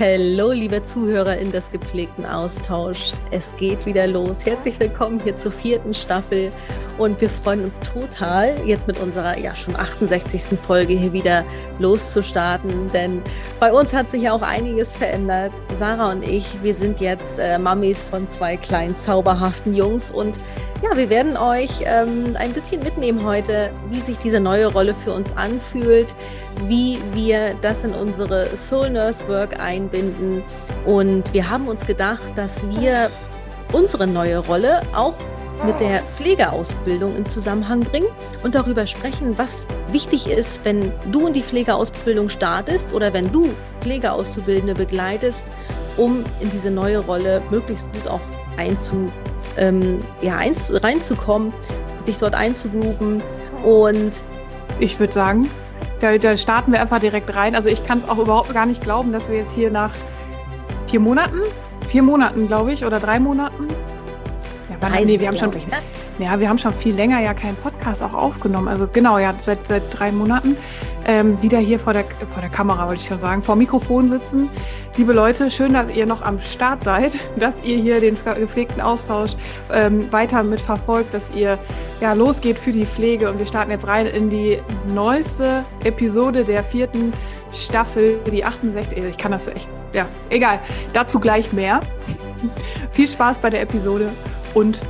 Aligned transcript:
Hallo, 0.00 0.52
liebe 0.52 0.80
Zuhörer 0.80 1.38
in 1.38 1.50
des 1.50 1.72
gepflegten 1.72 2.24
Austausch. 2.24 3.14
Es 3.32 3.56
geht 3.56 3.84
wieder 3.84 4.06
los. 4.06 4.46
Herzlich 4.46 4.78
willkommen 4.78 5.18
hier 5.24 5.34
zur 5.34 5.50
vierten 5.50 5.92
Staffel 5.92 6.52
und 6.98 7.20
wir 7.20 7.28
freuen 7.28 7.64
uns 7.64 7.80
total, 7.80 8.54
jetzt 8.64 8.86
mit 8.86 8.96
unserer 9.00 9.36
ja 9.36 9.56
schon 9.56 9.74
68. 9.74 10.56
Folge 10.60 10.92
hier 10.92 11.12
wieder 11.12 11.44
loszustarten, 11.80 12.86
denn 12.92 13.22
bei 13.58 13.72
uns 13.72 13.92
hat 13.92 14.08
sich 14.12 14.22
ja 14.22 14.32
auch 14.34 14.42
einiges 14.42 14.92
verändert. 14.92 15.52
Sarah 15.76 16.12
und 16.12 16.22
ich, 16.22 16.46
wir 16.62 16.76
sind 16.76 17.00
jetzt 17.00 17.36
äh, 17.40 17.58
Mamis 17.58 18.04
von 18.04 18.28
zwei 18.28 18.56
kleinen 18.56 18.94
zauberhaften 18.94 19.74
Jungs 19.74 20.12
und 20.12 20.36
ja, 20.82 20.96
wir 20.96 21.10
werden 21.10 21.36
euch 21.36 21.70
ähm, 21.84 22.36
ein 22.38 22.52
bisschen 22.52 22.82
mitnehmen 22.82 23.24
heute, 23.24 23.70
wie 23.90 24.00
sich 24.00 24.18
diese 24.18 24.38
neue 24.38 24.66
Rolle 24.66 24.94
für 24.94 25.12
uns 25.12 25.30
anfühlt, 25.36 26.14
wie 26.66 26.98
wir 27.14 27.54
das 27.62 27.82
in 27.84 27.92
unsere 27.92 28.46
Soul 28.56 28.90
Nurse 28.90 29.26
Work 29.28 29.58
einbinden. 29.60 30.42
Und 30.86 31.32
wir 31.32 31.50
haben 31.50 31.66
uns 31.66 31.86
gedacht, 31.86 32.32
dass 32.36 32.68
wir 32.70 33.10
unsere 33.72 34.06
neue 34.06 34.38
Rolle 34.38 34.82
auch 34.94 35.14
mit 35.64 35.80
der 35.80 36.00
Pflegeausbildung 36.16 37.16
in 37.16 37.26
Zusammenhang 37.26 37.80
bringen 37.80 38.06
und 38.44 38.54
darüber 38.54 38.86
sprechen, 38.86 39.36
was 39.36 39.66
wichtig 39.90 40.28
ist, 40.28 40.64
wenn 40.64 40.92
du 41.10 41.26
in 41.26 41.32
die 41.32 41.42
Pflegeausbildung 41.42 42.28
startest 42.28 42.92
oder 42.92 43.12
wenn 43.12 43.32
du 43.32 43.48
Pflegeauszubildende 43.80 44.74
begleitest, 44.74 45.44
um 45.96 46.22
in 46.38 46.50
diese 46.50 46.70
neue 46.70 46.98
Rolle 46.98 47.42
möglichst 47.50 47.92
gut 47.92 48.06
auch 48.08 48.20
einzu, 48.56 49.10
ähm, 49.56 50.00
ja, 50.20 50.36
einz, 50.36 50.70
reinzukommen, 50.72 51.52
dich 52.06 52.18
dort 52.18 52.34
einzugrooven. 52.34 53.22
Und 53.64 54.22
ich 54.78 54.98
würde 54.98 55.12
sagen, 55.12 55.50
da, 56.00 56.16
da, 56.16 56.36
starten 56.36 56.72
wir 56.72 56.80
einfach 56.80 57.00
direkt 57.00 57.34
rein. 57.34 57.54
Also 57.54 57.68
ich 57.68 57.84
kann 57.84 57.98
es 57.98 58.08
auch 58.08 58.18
überhaupt 58.18 58.52
gar 58.54 58.66
nicht 58.66 58.82
glauben, 58.82 59.12
dass 59.12 59.28
wir 59.28 59.36
jetzt 59.36 59.54
hier 59.54 59.70
nach 59.70 59.92
vier 60.86 61.00
Monaten, 61.00 61.40
vier 61.88 62.02
Monaten 62.02 62.46
glaube 62.46 62.72
ich, 62.72 62.84
oder 62.84 63.00
drei 63.00 63.18
Monaten, 63.18 63.68
Drei 64.80 65.04
nee, 65.04 65.18
wir 65.18 65.28
haben 65.28 65.36
schon, 65.36 65.52
ich, 65.56 65.66
ne? 65.66 65.78
ja, 66.18 66.38
wir 66.38 66.48
haben 66.48 66.58
schon 66.58 66.72
viel 66.72 66.94
länger 66.94 67.20
ja 67.20 67.34
keinen 67.34 67.56
Podcast 67.56 68.02
auch 68.02 68.14
aufgenommen. 68.14 68.68
Also 68.68 68.86
genau, 68.92 69.18
ja, 69.18 69.32
seit, 69.32 69.66
seit 69.66 69.82
drei 69.90 70.12
Monaten 70.12 70.56
ähm, 71.08 71.42
wieder 71.42 71.58
hier 71.58 71.80
vor 71.80 71.94
der, 71.94 72.04
vor 72.04 72.42
der 72.42 72.50
Kamera, 72.50 72.86
wollte 72.86 73.00
ich 73.00 73.08
schon 73.08 73.18
sagen, 73.18 73.42
vor 73.42 73.56
Mikrofon 73.56 74.08
sitzen. 74.08 74.48
Liebe 74.96 75.14
Leute, 75.14 75.50
schön, 75.50 75.72
dass 75.72 75.90
ihr 75.90 76.06
noch 76.06 76.20
am 76.22 76.38
Start 76.40 76.84
seid, 76.84 77.18
dass 77.38 77.62
ihr 77.64 77.78
hier 77.78 78.00
den 78.00 78.16
gepflegten 78.22 78.80
Austausch 78.80 79.32
ähm, 79.72 80.12
weiter 80.12 80.42
mitverfolgt, 80.42 81.12
dass 81.14 81.30
ihr 81.34 81.58
ja 82.00 82.12
losgeht 82.12 82.58
für 82.58 82.72
die 82.72 82.84
Pflege. 82.84 83.30
Und 83.30 83.38
wir 83.38 83.46
starten 83.46 83.70
jetzt 83.70 83.88
rein 83.88 84.06
in 84.06 84.28
die 84.28 84.58
neueste 84.92 85.64
Episode 85.82 86.44
der 86.44 86.62
vierten 86.62 87.12
Staffel, 87.54 88.20
die 88.30 88.44
68. 88.44 88.98
Ich 88.98 89.16
kann 89.16 89.32
das 89.32 89.48
echt, 89.48 89.70
ja, 89.94 90.04
egal. 90.28 90.60
Dazu 90.92 91.18
gleich 91.18 91.54
mehr. 91.54 91.80
Viel 92.92 93.08
Spaß 93.08 93.38
bei 93.38 93.48
der 93.48 93.62
Episode 93.62 94.10
und 94.52 94.82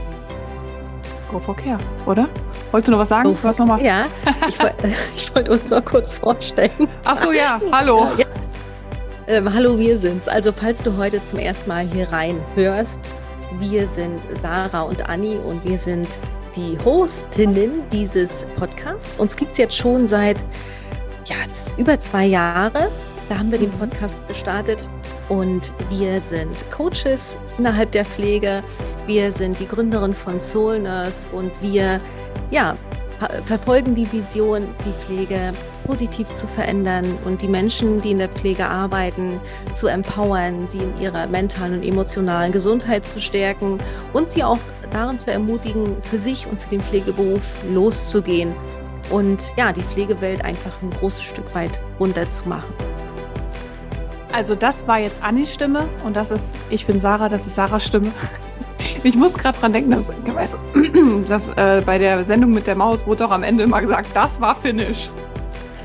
Go 1.31 1.39
for 1.39 1.55
Care, 1.55 1.79
oder? 2.07 2.29
Wolltest 2.71 2.89
du 2.89 2.93
noch 2.93 2.99
was 2.99 3.09
sagen? 3.09 3.31
Go 3.31 3.39
was 3.43 3.59
noch 3.59 3.67
mal? 3.67 3.83
Ja, 3.83 4.07
ich, 5.17 5.35
wollte 5.35 5.53
uns 5.53 5.71
noch 5.71 5.85
kurz 5.85 6.13
vorstellen. 6.13 6.89
Ach 7.05 7.17
so, 7.17 7.33
ja, 7.33 7.61
hallo. 7.73 8.09
Ja, 8.19 8.27
ähm, 9.27 9.53
hallo, 9.53 9.79
wir 9.79 9.99
sind's. 9.99 10.29
Also, 10.29 10.53
falls 10.53 10.83
du 10.83 10.97
heute 10.97 11.25
zum 11.27 11.39
ersten 11.39 11.69
Mal 11.69 11.87
hier 11.87 12.11
rein 12.13 12.41
hörst, 12.55 13.01
wir 13.59 13.89
sind 13.89 14.21
Sarah 14.43 14.83
und 14.83 15.09
Anni 15.09 15.37
und 15.37 15.65
wir 15.65 15.79
sind 15.79 16.09
die 16.57 16.77
Hostinnen 16.85 17.83
dieses 17.91 18.45
Podcasts. 18.59 19.19
Uns 19.19 19.37
gibt 19.37 19.53
es 19.53 19.59
jetzt 19.59 19.77
schon 19.77 20.07
seit 20.07 20.39
ja, 21.25 21.37
über 21.79 21.99
zwei 21.99 22.27
Jahren. 22.27 22.89
Da 23.29 23.39
haben 23.39 23.51
wir 23.51 23.59
den 23.59 23.71
Podcast 23.71 24.17
gestartet 24.29 24.87
und 25.29 25.73
wir 25.91 26.21
sind 26.21 26.55
Coaches 26.71 27.37
innerhalb 27.59 27.93
der 27.93 28.05
Pflege. 28.05 28.63
Wir 29.07 29.33
sind 29.33 29.59
die 29.59 29.69
Gründerin 29.69 30.15
von 30.15 30.41
Soul 30.41 30.81
Nurse 30.81 31.29
und 31.33 31.51
wir 31.61 32.01
ja, 32.51 32.77
verfolgen 33.45 33.95
die 33.95 34.11
Vision, 34.13 34.63
die 34.85 35.05
Pflege 35.05 35.53
positiv 35.87 36.33
zu 36.35 36.47
verändern 36.47 37.05
und 37.25 37.43
die 37.43 37.49
Menschen, 37.49 38.01
die 38.01 38.13
in 38.13 38.19
der 38.19 38.29
Pflege 38.29 38.67
arbeiten, 38.67 39.41
zu 39.75 39.89
empowern, 39.89 40.69
sie 40.69 40.79
in 40.79 41.01
ihrer 41.01 41.27
mentalen 41.27 41.79
und 41.79 41.83
emotionalen 41.83 42.53
Gesundheit 42.53 43.07
zu 43.07 43.21
stärken 43.21 43.79
und 44.13 44.31
sie 44.31 44.45
auch 44.45 44.59
darin 44.91 45.19
zu 45.19 45.33
ermutigen, 45.33 45.97
für 46.03 46.19
sich 46.19 46.47
und 46.47 46.61
für 46.61 46.71
den 46.71 46.81
Pflegeberuf 46.81 47.43
loszugehen 47.73 48.55
und 49.11 49.51
ja, 49.57 49.73
die 49.73 49.83
Pflegewelt 49.83 50.45
einfach 50.45 50.73
ein 50.83 50.91
großes 50.91 51.23
Stück 51.23 51.55
weit 51.55 51.81
runterzumachen. 51.99 52.73
Also 54.33 54.55
das 54.55 54.87
war 54.87 54.99
jetzt 54.99 55.23
Annis 55.23 55.53
Stimme 55.53 55.89
und 56.05 56.15
das 56.15 56.31
ist, 56.31 56.55
ich 56.71 56.87
bin 56.87 57.01
Sarah, 57.01 57.29
das 57.29 57.47
ist 57.47 57.57
Sarahs 57.57 57.85
Stimme. 57.85 58.13
Ich 59.03 59.17
muss 59.17 59.35
gerade 59.35 59.59
dran 59.59 59.73
denken, 59.73 59.91
dass, 59.91 60.13
dass 61.29 61.51
äh, 61.51 61.83
bei 61.85 61.99
der 61.99 62.25
Sendung 62.25 62.53
mit 62.53 62.67
der 62.67 62.77
Maus 62.77 63.07
wurde 63.07 63.27
auch 63.27 63.31
am 63.31 63.43
Ende 63.43 63.65
immer 63.65 63.81
gesagt, 63.81 64.09
das 64.15 64.41
war 64.41 64.57
Finish. 64.57 65.11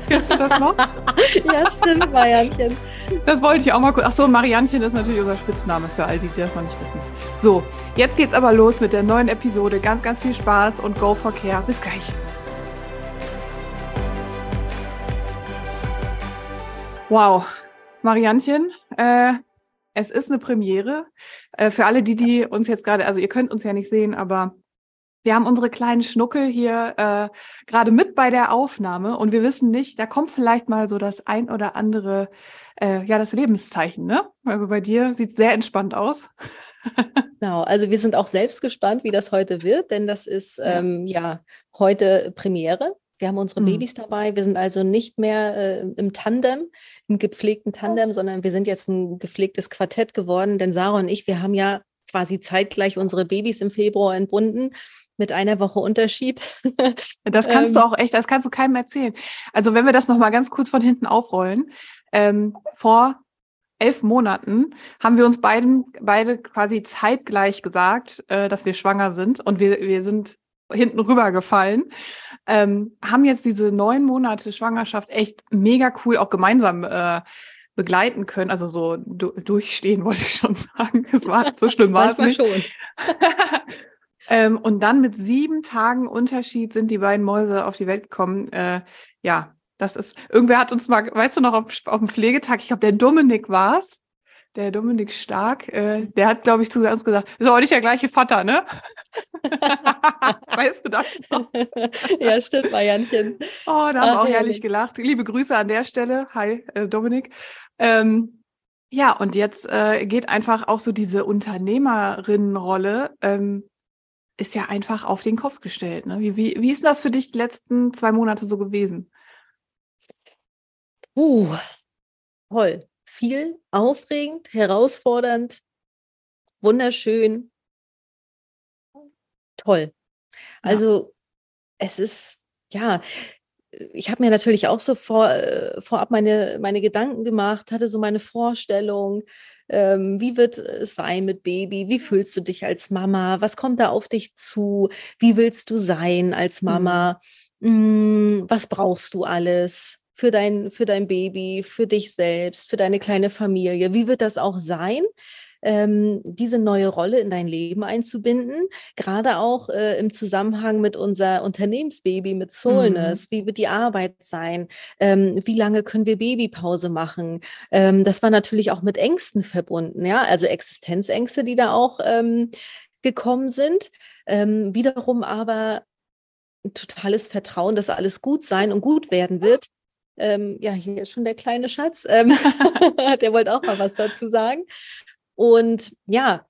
Kennst 0.08 0.32
du 0.32 0.36
das 0.36 0.58
noch? 0.58 0.74
ja, 1.44 1.70
stimmt, 1.70 2.12
Marianchen. 2.12 2.76
Das 3.24 3.40
wollte 3.40 3.60
ich 3.60 3.72
auch 3.72 3.80
mal 3.80 3.92
kurz. 3.92 4.06
Achso, 4.06 4.28
Marianchen 4.28 4.82
ist 4.82 4.92
natürlich 4.92 5.20
unser 5.20 5.36
Spitzname 5.36 5.88
für 5.88 6.04
all 6.04 6.18
die, 6.18 6.28
die 6.28 6.40
das 6.40 6.54
noch 6.54 6.62
nicht 6.62 6.78
wissen. 6.80 7.00
So, 7.40 7.62
jetzt 7.96 8.16
geht's 8.16 8.34
aber 8.34 8.52
los 8.52 8.80
mit 8.80 8.92
der 8.92 9.02
neuen 9.02 9.28
Episode. 9.28 9.78
Ganz, 9.78 10.02
ganz 10.02 10.20
viel 10.20 10.34
Spaß 10.34 10.80
und 10.80 10.98
Go 11.00 11.14
for 11.14 11.32
Care. 11.32 11.62
Bis 11.66 11.80
gleich. 11.80 12.12
Wow, 17.08 17.46
Marianchen, 18.02 18.72
äh, 18.96 19.34
es 19.94 20.10
ist 20.10 20.30
eine 20.30 20.38
Premiere. 20.38 21.06
Äh, 21.52 21.70
für 21.70 21.86
alle, 21.86 22.02
die, 22.02 22.16
die 22.16 22.44
uns 22.44 22.68
jetzt 22.68 22.84
gerade, 22.84 23.06
also 23.06 23.20
ihr 23.20 23.28
könnt 23.28 23.52
uns 23.52 23.62
ja 23.62 23.72
nicht 23.72 23.88
sehen, 23.88 24.14
aber 24.14 24.56
wir 25.24 25.34
haben 25.34 25.46
unsere 25.46 25.70
kleinen 25.70 26.02
Schnuckel 26.02 26.46
hier 26.46 26.94
äh, 26.98 27.28
gerade 27.66 27.90
mit 27.90 28.14
bei 28.14 28.28
der 28.28 28.52
Aufnahme 28.52 29.16
und 29.16 29.32
wir 29.32 29.42
wissen 29.42 29.70
nicht, 29.70 29.98
da 29.98 30.04
kommt 30.04 30.30
vielleicht 30.30 30.68
mal 30.68 30.86
so 30.86 30.98
das 30.98 31.26
ein 31.26 31.50
oder 31.50 31.76
andere, 31.76 32.28
äh, 32.78 33.02
ja, 33.04 33.16
das 33.16 33.32
Lebenszeichen, 33.32 34.04
ne? 34.04 34.28
Also 34.44 34.68
bei 34.68 34.80
dir 34.80 35.14
sieht 35.14 35.30
es 35.30 35.36
sehr 35.36 35.54
entspannt 35.54 35.94
aus. 35.94 36.28
genau, 37.40 37.62
also 37.62 37.88
wir 37.88 37.98
sind 37.98 38.14
auch 38.14 38.26
selbst 38.26 38.60
gespannt, 38.60 39.02
wie 39.02 39.10
das 39.10 39.32
heute 39.32 39.62
wird, 39.62 39.90
denn 39.90 40.06
das 40.06 40.26
ist 40.26 40.60
ähm, 40.62 41.06
ja 41.06 41.40
heute 41.78 42.30
Premiere. 42.36 42.94
Wir 43.18 43.28
haben 43.28 43.38
unsere 43.38 43.60
mhm. 43.60 43.66
Babys 43.66 43.94
dabei. 43.94 44.34
Wir 44.34 44.44
sind 44.44 44.56
also 44.56 44.82
nicht 44.82 45.18
mehr 45.18 45.56
äh, 45.56 45.80
im 45.96 46.12
Tandem, 46.12 46.70
im 47.08 47.18
gepflegten 47.18 47.72
Tandem, 47.72 48.12
sondern 48.12 48.44
wir 48.44 48.50
sind 48.50 48.66
jetzt 48.66 48.88
ein 48.88 49.18
gepflegtes 49.18 49.70
Quartett 49.70 50.14
geworden. 50.14 50.58
Denn 50.58 50.72
Sarah 50.72 50.98
und 50.98 51.08
ich, 51.08 51.26
wir 51.26 51.42
haben 51.42 51.54
ja 51.54 51.82
quasi 52.10 52.40
zeitgleich 52.40 52.98
unsere 52.98 53.24
Babys 53.24 53.60
im 53.60 53.70
Februar 53.70 54.14
entbunden 54.14 54.70
mit 55.16 55.32
einer 55.32 55.60
Woche 55.60 55.78
Unterschied. 55.78 56.42
Das 57.24 57.48
kannst 57.48 57.76
du 57.76 57.80
ähm. 57.80 57.86
auch 57.86 57.98
echt, 57.98 58.14
das 58.14 58.26
kannst 58.26 58.46
du 58.46 58.50
keinem 58.50 58.76
erzählen. 58.76 59.14
Also 59.52 59.74
wenn 59.74 59.86
wir 59.86 59.92
das 59.92 60.08
nochmal 60.08 60.30
ganz 60.30 60.50
kurz 60.50 60.68
von 60.68 60.82
hinten 60.82 61.06
aufrollen, 61.06 61.70
ähm, 62.12 62.56
vor 62.74 63.20
elf 63.78 64.02
Monaten 64.02 64.74
haben 65.00 65.16
wir 65.16 65.26
uns 65.26 65.40
beiden 65.40 65.84
beide 66.00 66.38
quasi 66.38 66.82
zeitgleich 66.82 67.62
gesagt, 67.62 68.24
äh, 68.28 68.48
dass 68.48 68.64
wir 68.64 68.74
schwanger 68.74 69.12
sind 69.12 69.40
und 69.40 69.58
wir 69.58 69.80
wir 69.80 70.02
sind 70.02 70.36
hinten 70.72 71.00
rübergefallen. 71.00 71.84
Ähm, 72.46 72.96
haben 73.04 73.24
jetzt 73.24 73.44
diese 73.44 73.72
neun 73.72 74.04
Monate 74.04 74.52
Schwangerschaft 74.52 75.10
echt 75.10 75.42
mega 75.50 75.92
cool 76.04 76.16
auch 76.16 76.30
gemeinsam 76.30 76.84
äh, 76.84 77.22
begleiten 77.74 78.26
können. 78.26 78.50
Also 78.50 78.68
so 78.68 78.96
du 78.96 79.32
durchstehen 79.32 80.04
wollte 80.04 80.22
ich 80.22 80.34
schon 80.34 80.54
sagen. 80.54 81.06
Es 81.12 81.26
war 81.26 81.52
so 81.54 81.68
schlimm 81.68 81.92
war 81.92 82.10
es 82.10 82.18
nicht. 82.18 82.36
Schon. 82.36 82.46
ähm, 84.28 84.58
und 84.58 84.80
dann 84.80 85.00
mit 85.00 85.16
sieben 85.16 85.62
Tagen 85.62 86.06
Unterschied 86.06 86.72
sind 86.72 86.90
die 86.90 86.98
beiden 86.98 87.24
Mäuse 87.24 87.66
auf 87.66 87.76
die 87.76 87.86
Welt 87.86 88.04
gekommen. 88.04 88.52
Äh, 88.52 88.82
ja, 89.22 89.54
das 89.76 89.96
ist, 89.96 90.16
irgendwer 90.30 90.58
hat 90.58 90.72
uns 90.72 90.88
mal, 90.88 91.10
weißt 91.12 91.36
du 91.36 91.40
noch, 91.40 91.52
auf, 91.52 91.66
auf 91.86 91.98
dem 91.98 92.08
Pflegetag, 92.08 92.60
ich 92.60 92.68
glaube, 92.68 92.80
der 92.80 92.92
Dominik 92.92 93.48
war 93.48 93.78
es, 93.78 94.03
der 94.56 94.70
Dominik 94.70 95.12
Stark, 95.12 95.68
äh, 95.68 96.06
der 96.06 96.28
hat, 96.28 96.42
glaube 96.42 96.62
ich, 96.62 96.70
zu 96.70 96.80
uns 96.88 97.04
gesagt, 97.04 97.28
ist 97.38 97.46
aber 97.46 97.60
nicht 97.60 97.72
der 97.72 97.80
gleiche 97.80 98.08
Vater, 98.08 98.44
ne? 98.44 98.64
weißt 99.42 100.84
du 100.84 100.90
das? 100.90 101.06
Noch? 101.30 101.50
ja, 102.20 102.40
stimmt, 102.40 102.70
Marianchen. 102.70 103.38
Oh, 103.66 103.90
da 103.92 103.94
haben 103.94 103.94
wir 103.94 104.20
auch 104.22 104.28
herrlich 104.28 104.60
gelacht. 104.60 104.98
Liebe 104.98 105.24
Grüße 105.24 105.56
an 105.56 105.68
der 105.68 105.84
Stelle. 105.84 106.28
Hi, 106.34 106.64
äh, 106.74 106.86
Dominik. 106.86 107.30
Ähm, 107.78 108.44
ja, 108.90 109.12
und 109.12 109.34
jetzt 109.34 109.68
äh, 109.68 110.06
geht 110.06 110.28
einfach 110.28 110.68
auch 110.68 110.78
so 110.78 110.92
diese 110.92 111.24
Unternehmerinnenrolle, 111.24 113.16
ähm, 113.22 113.68
ist 114.36 114.54
ja 114.54 114.66
einfach 114.66 115.04
auf 115.04 115.22
den 115.22 115.36
Kopf 115.36 115.60
gestellt. 115.60 116.06
Ne? 116.06 116.20
Wie, 116.20 116.36
wie, 116.36 116.56
wie 116.58 116.70
ist 116.70 116.84
das 116.84 117.00
für 117.00 117.10
dich 117.10 117.32
die 117.32 117.38
letzten 117.38 117.92
zwei 117.92 118.12
Monate 118.12 118.46
so 118.46 118.56
gewesen? 118.56 119.10
Uh, 121.16 121.54
toll 122.50 122.88
viel, 123.14 123.60
aufregend, 123.70 124.52
herausfordernd, 124.52 125.60
wunderschön, 126.60 127.50
toll. 129.56 129.92
Also 130.62 131.14
ja. 131.80 131.86
es 131.86 131.98
ist, 131.98 132.38
ja, 132.72 133.02
ich 133.92 134.10
habe 134.10 134.22
mir 134.22 134.30
natürlich 134.30 134.68
auch 134.68 134.80
so 134.80 134.94
vor, 134.94 135.30
äh, 135.30 135.80
vorab 135.80 136.10
meine, 136.10 136.58
meine 136.60 136.80
Gedanken 136.80 137.24
gemacht, 137.24 137.72
hatte 137.72 137.88
so 137.88 137.98
meine 137.98 138.20
Vorstellung, 138.20 139.22
ähm, 139.68 140.20
wie 140.20 140.36
wird 140.36 140.58
es 140.58 140.94
sein 140.94 141.24
mit 141.24 141.42
Baby? 141.42 141.88
Wie 141.88 141.98
fühlst 141.98 142.36
du 142.36 142.40
dich 142.40 142.64
als 142.64 142.90
Mama? 142.90 143.40
Was 143.40 143.56
kommt 143.56 143.80
da 143.80 143.88
auf 143.88 144.08
dich 144.08 144.34
zu? 144.36 144.90
Wie 145.18 145.36
willst 145.36 145.70
du 145.70 145.76
sein 145.76 146.34
als 146.34 146.62
Mama? 146.62 147.20
Mhm. 147.60 148.40
Mm, 148.40 148.50
was 148.50 148.66
brauchst 148.66 149.14
du 149.14 149.24
alles? 149.24 149.98
Für 150.14 150.30
dein, 150.30 150.70
für 150.70 150.84
dein 150.84 151.06
Baby, 151.06 151.62
für 151.62 151.86
dich 151.86 152.14
selbst, 152.14 152.70
für 152.70 152.76
deine 152.76 152.98
kleine 152.98 153.30
Familie. 153.30 153.92
Wie 153.92 154.06
wird 154.06 154.22
das 154.22 154.38
auch 154.38 154.60
sein? 154.60 155.02
ähm, 155.64 156.20
diese 156.24 156.58
neue 156.58 156.88
Rolle 156.88 157.18
in 157.18 157.30
dein 157.30 157.48
Leben 157.48 157.82
einzubinden, 157.82 158.68
gerade 158.96 159.38
auch 159.38 159.68
äh, 159.70 159.98
im 159.98 160.12
Zusammenhang 160.12 160.80
mit 160.80 160.94
unser 160.96 161.42
Unternehmensbaby, 161.42 162.34
mit 162.34 162.52
Soulness. 162.52 163.24
Mhm. 163.24 163.36
Wie 163.36 163.46
wird 163.46 163.56
die 163.56 163.68
Arbeit 163.68 164.14
sein? 164.20 164.68
Ähm, 165.00 165.40
wie 165.44 165.56
lange 165.56 165.82
können 165.82 166.06
wir 166.06 166.18
Babypause 166.18 166.90
machen? 166.90 167.40
Ähm, 167.72 168.04
das 168.04 168.22
war 168.22 168.30
natürlich 168.30 168.70
auch 168.70 168.82
mit 168.82 168.98
Ängsten 168.98 169.42
verbunden, 169.42 170.04
ja, 170.06 170.22
also 170.22 170.46
Existenzängste, 170.46 171.42
die 171.44 171.56
da 171.56 171.72
auch 171.72 171.98
ähm, 172.04 172.50
gekommen 173.02 173.48
sind. 173.48 173.90
Ähm, 174.26 174.74
wiederum 174.74 175.22
aber 175.22 175.82
ein 176.64 176.72
totales 176.74 177.28
Vertrauen, 177.28 177.74
dass 177.74 177.90
alles 177.90 178.22
gut 178.22 178.44
sein 178.44 178.72
und 178.72 178.80
gut 178.80 179.10
werden 179.10 179.40
wird. 179.42 179.66
Ähm, 180.16 180.58
ja, 180.60 180.72
hier 180.72 181.02
ist 181.02 181.10
schon 181.10 181.24
der 181.24 181.34
kleine 181.34 181.68
Schatz. 181.68 182.04
Ähm, 182.08 182.28
der 183.20 183.32
wollte 183.32 183.54
auch 183.54 183.62
mal 183.62 183.78
was 183.78 183.94
dazu 183.94 184.28
sagen. 184.28 184.64
Und 185.34 185.96
ja, 186.06 186.46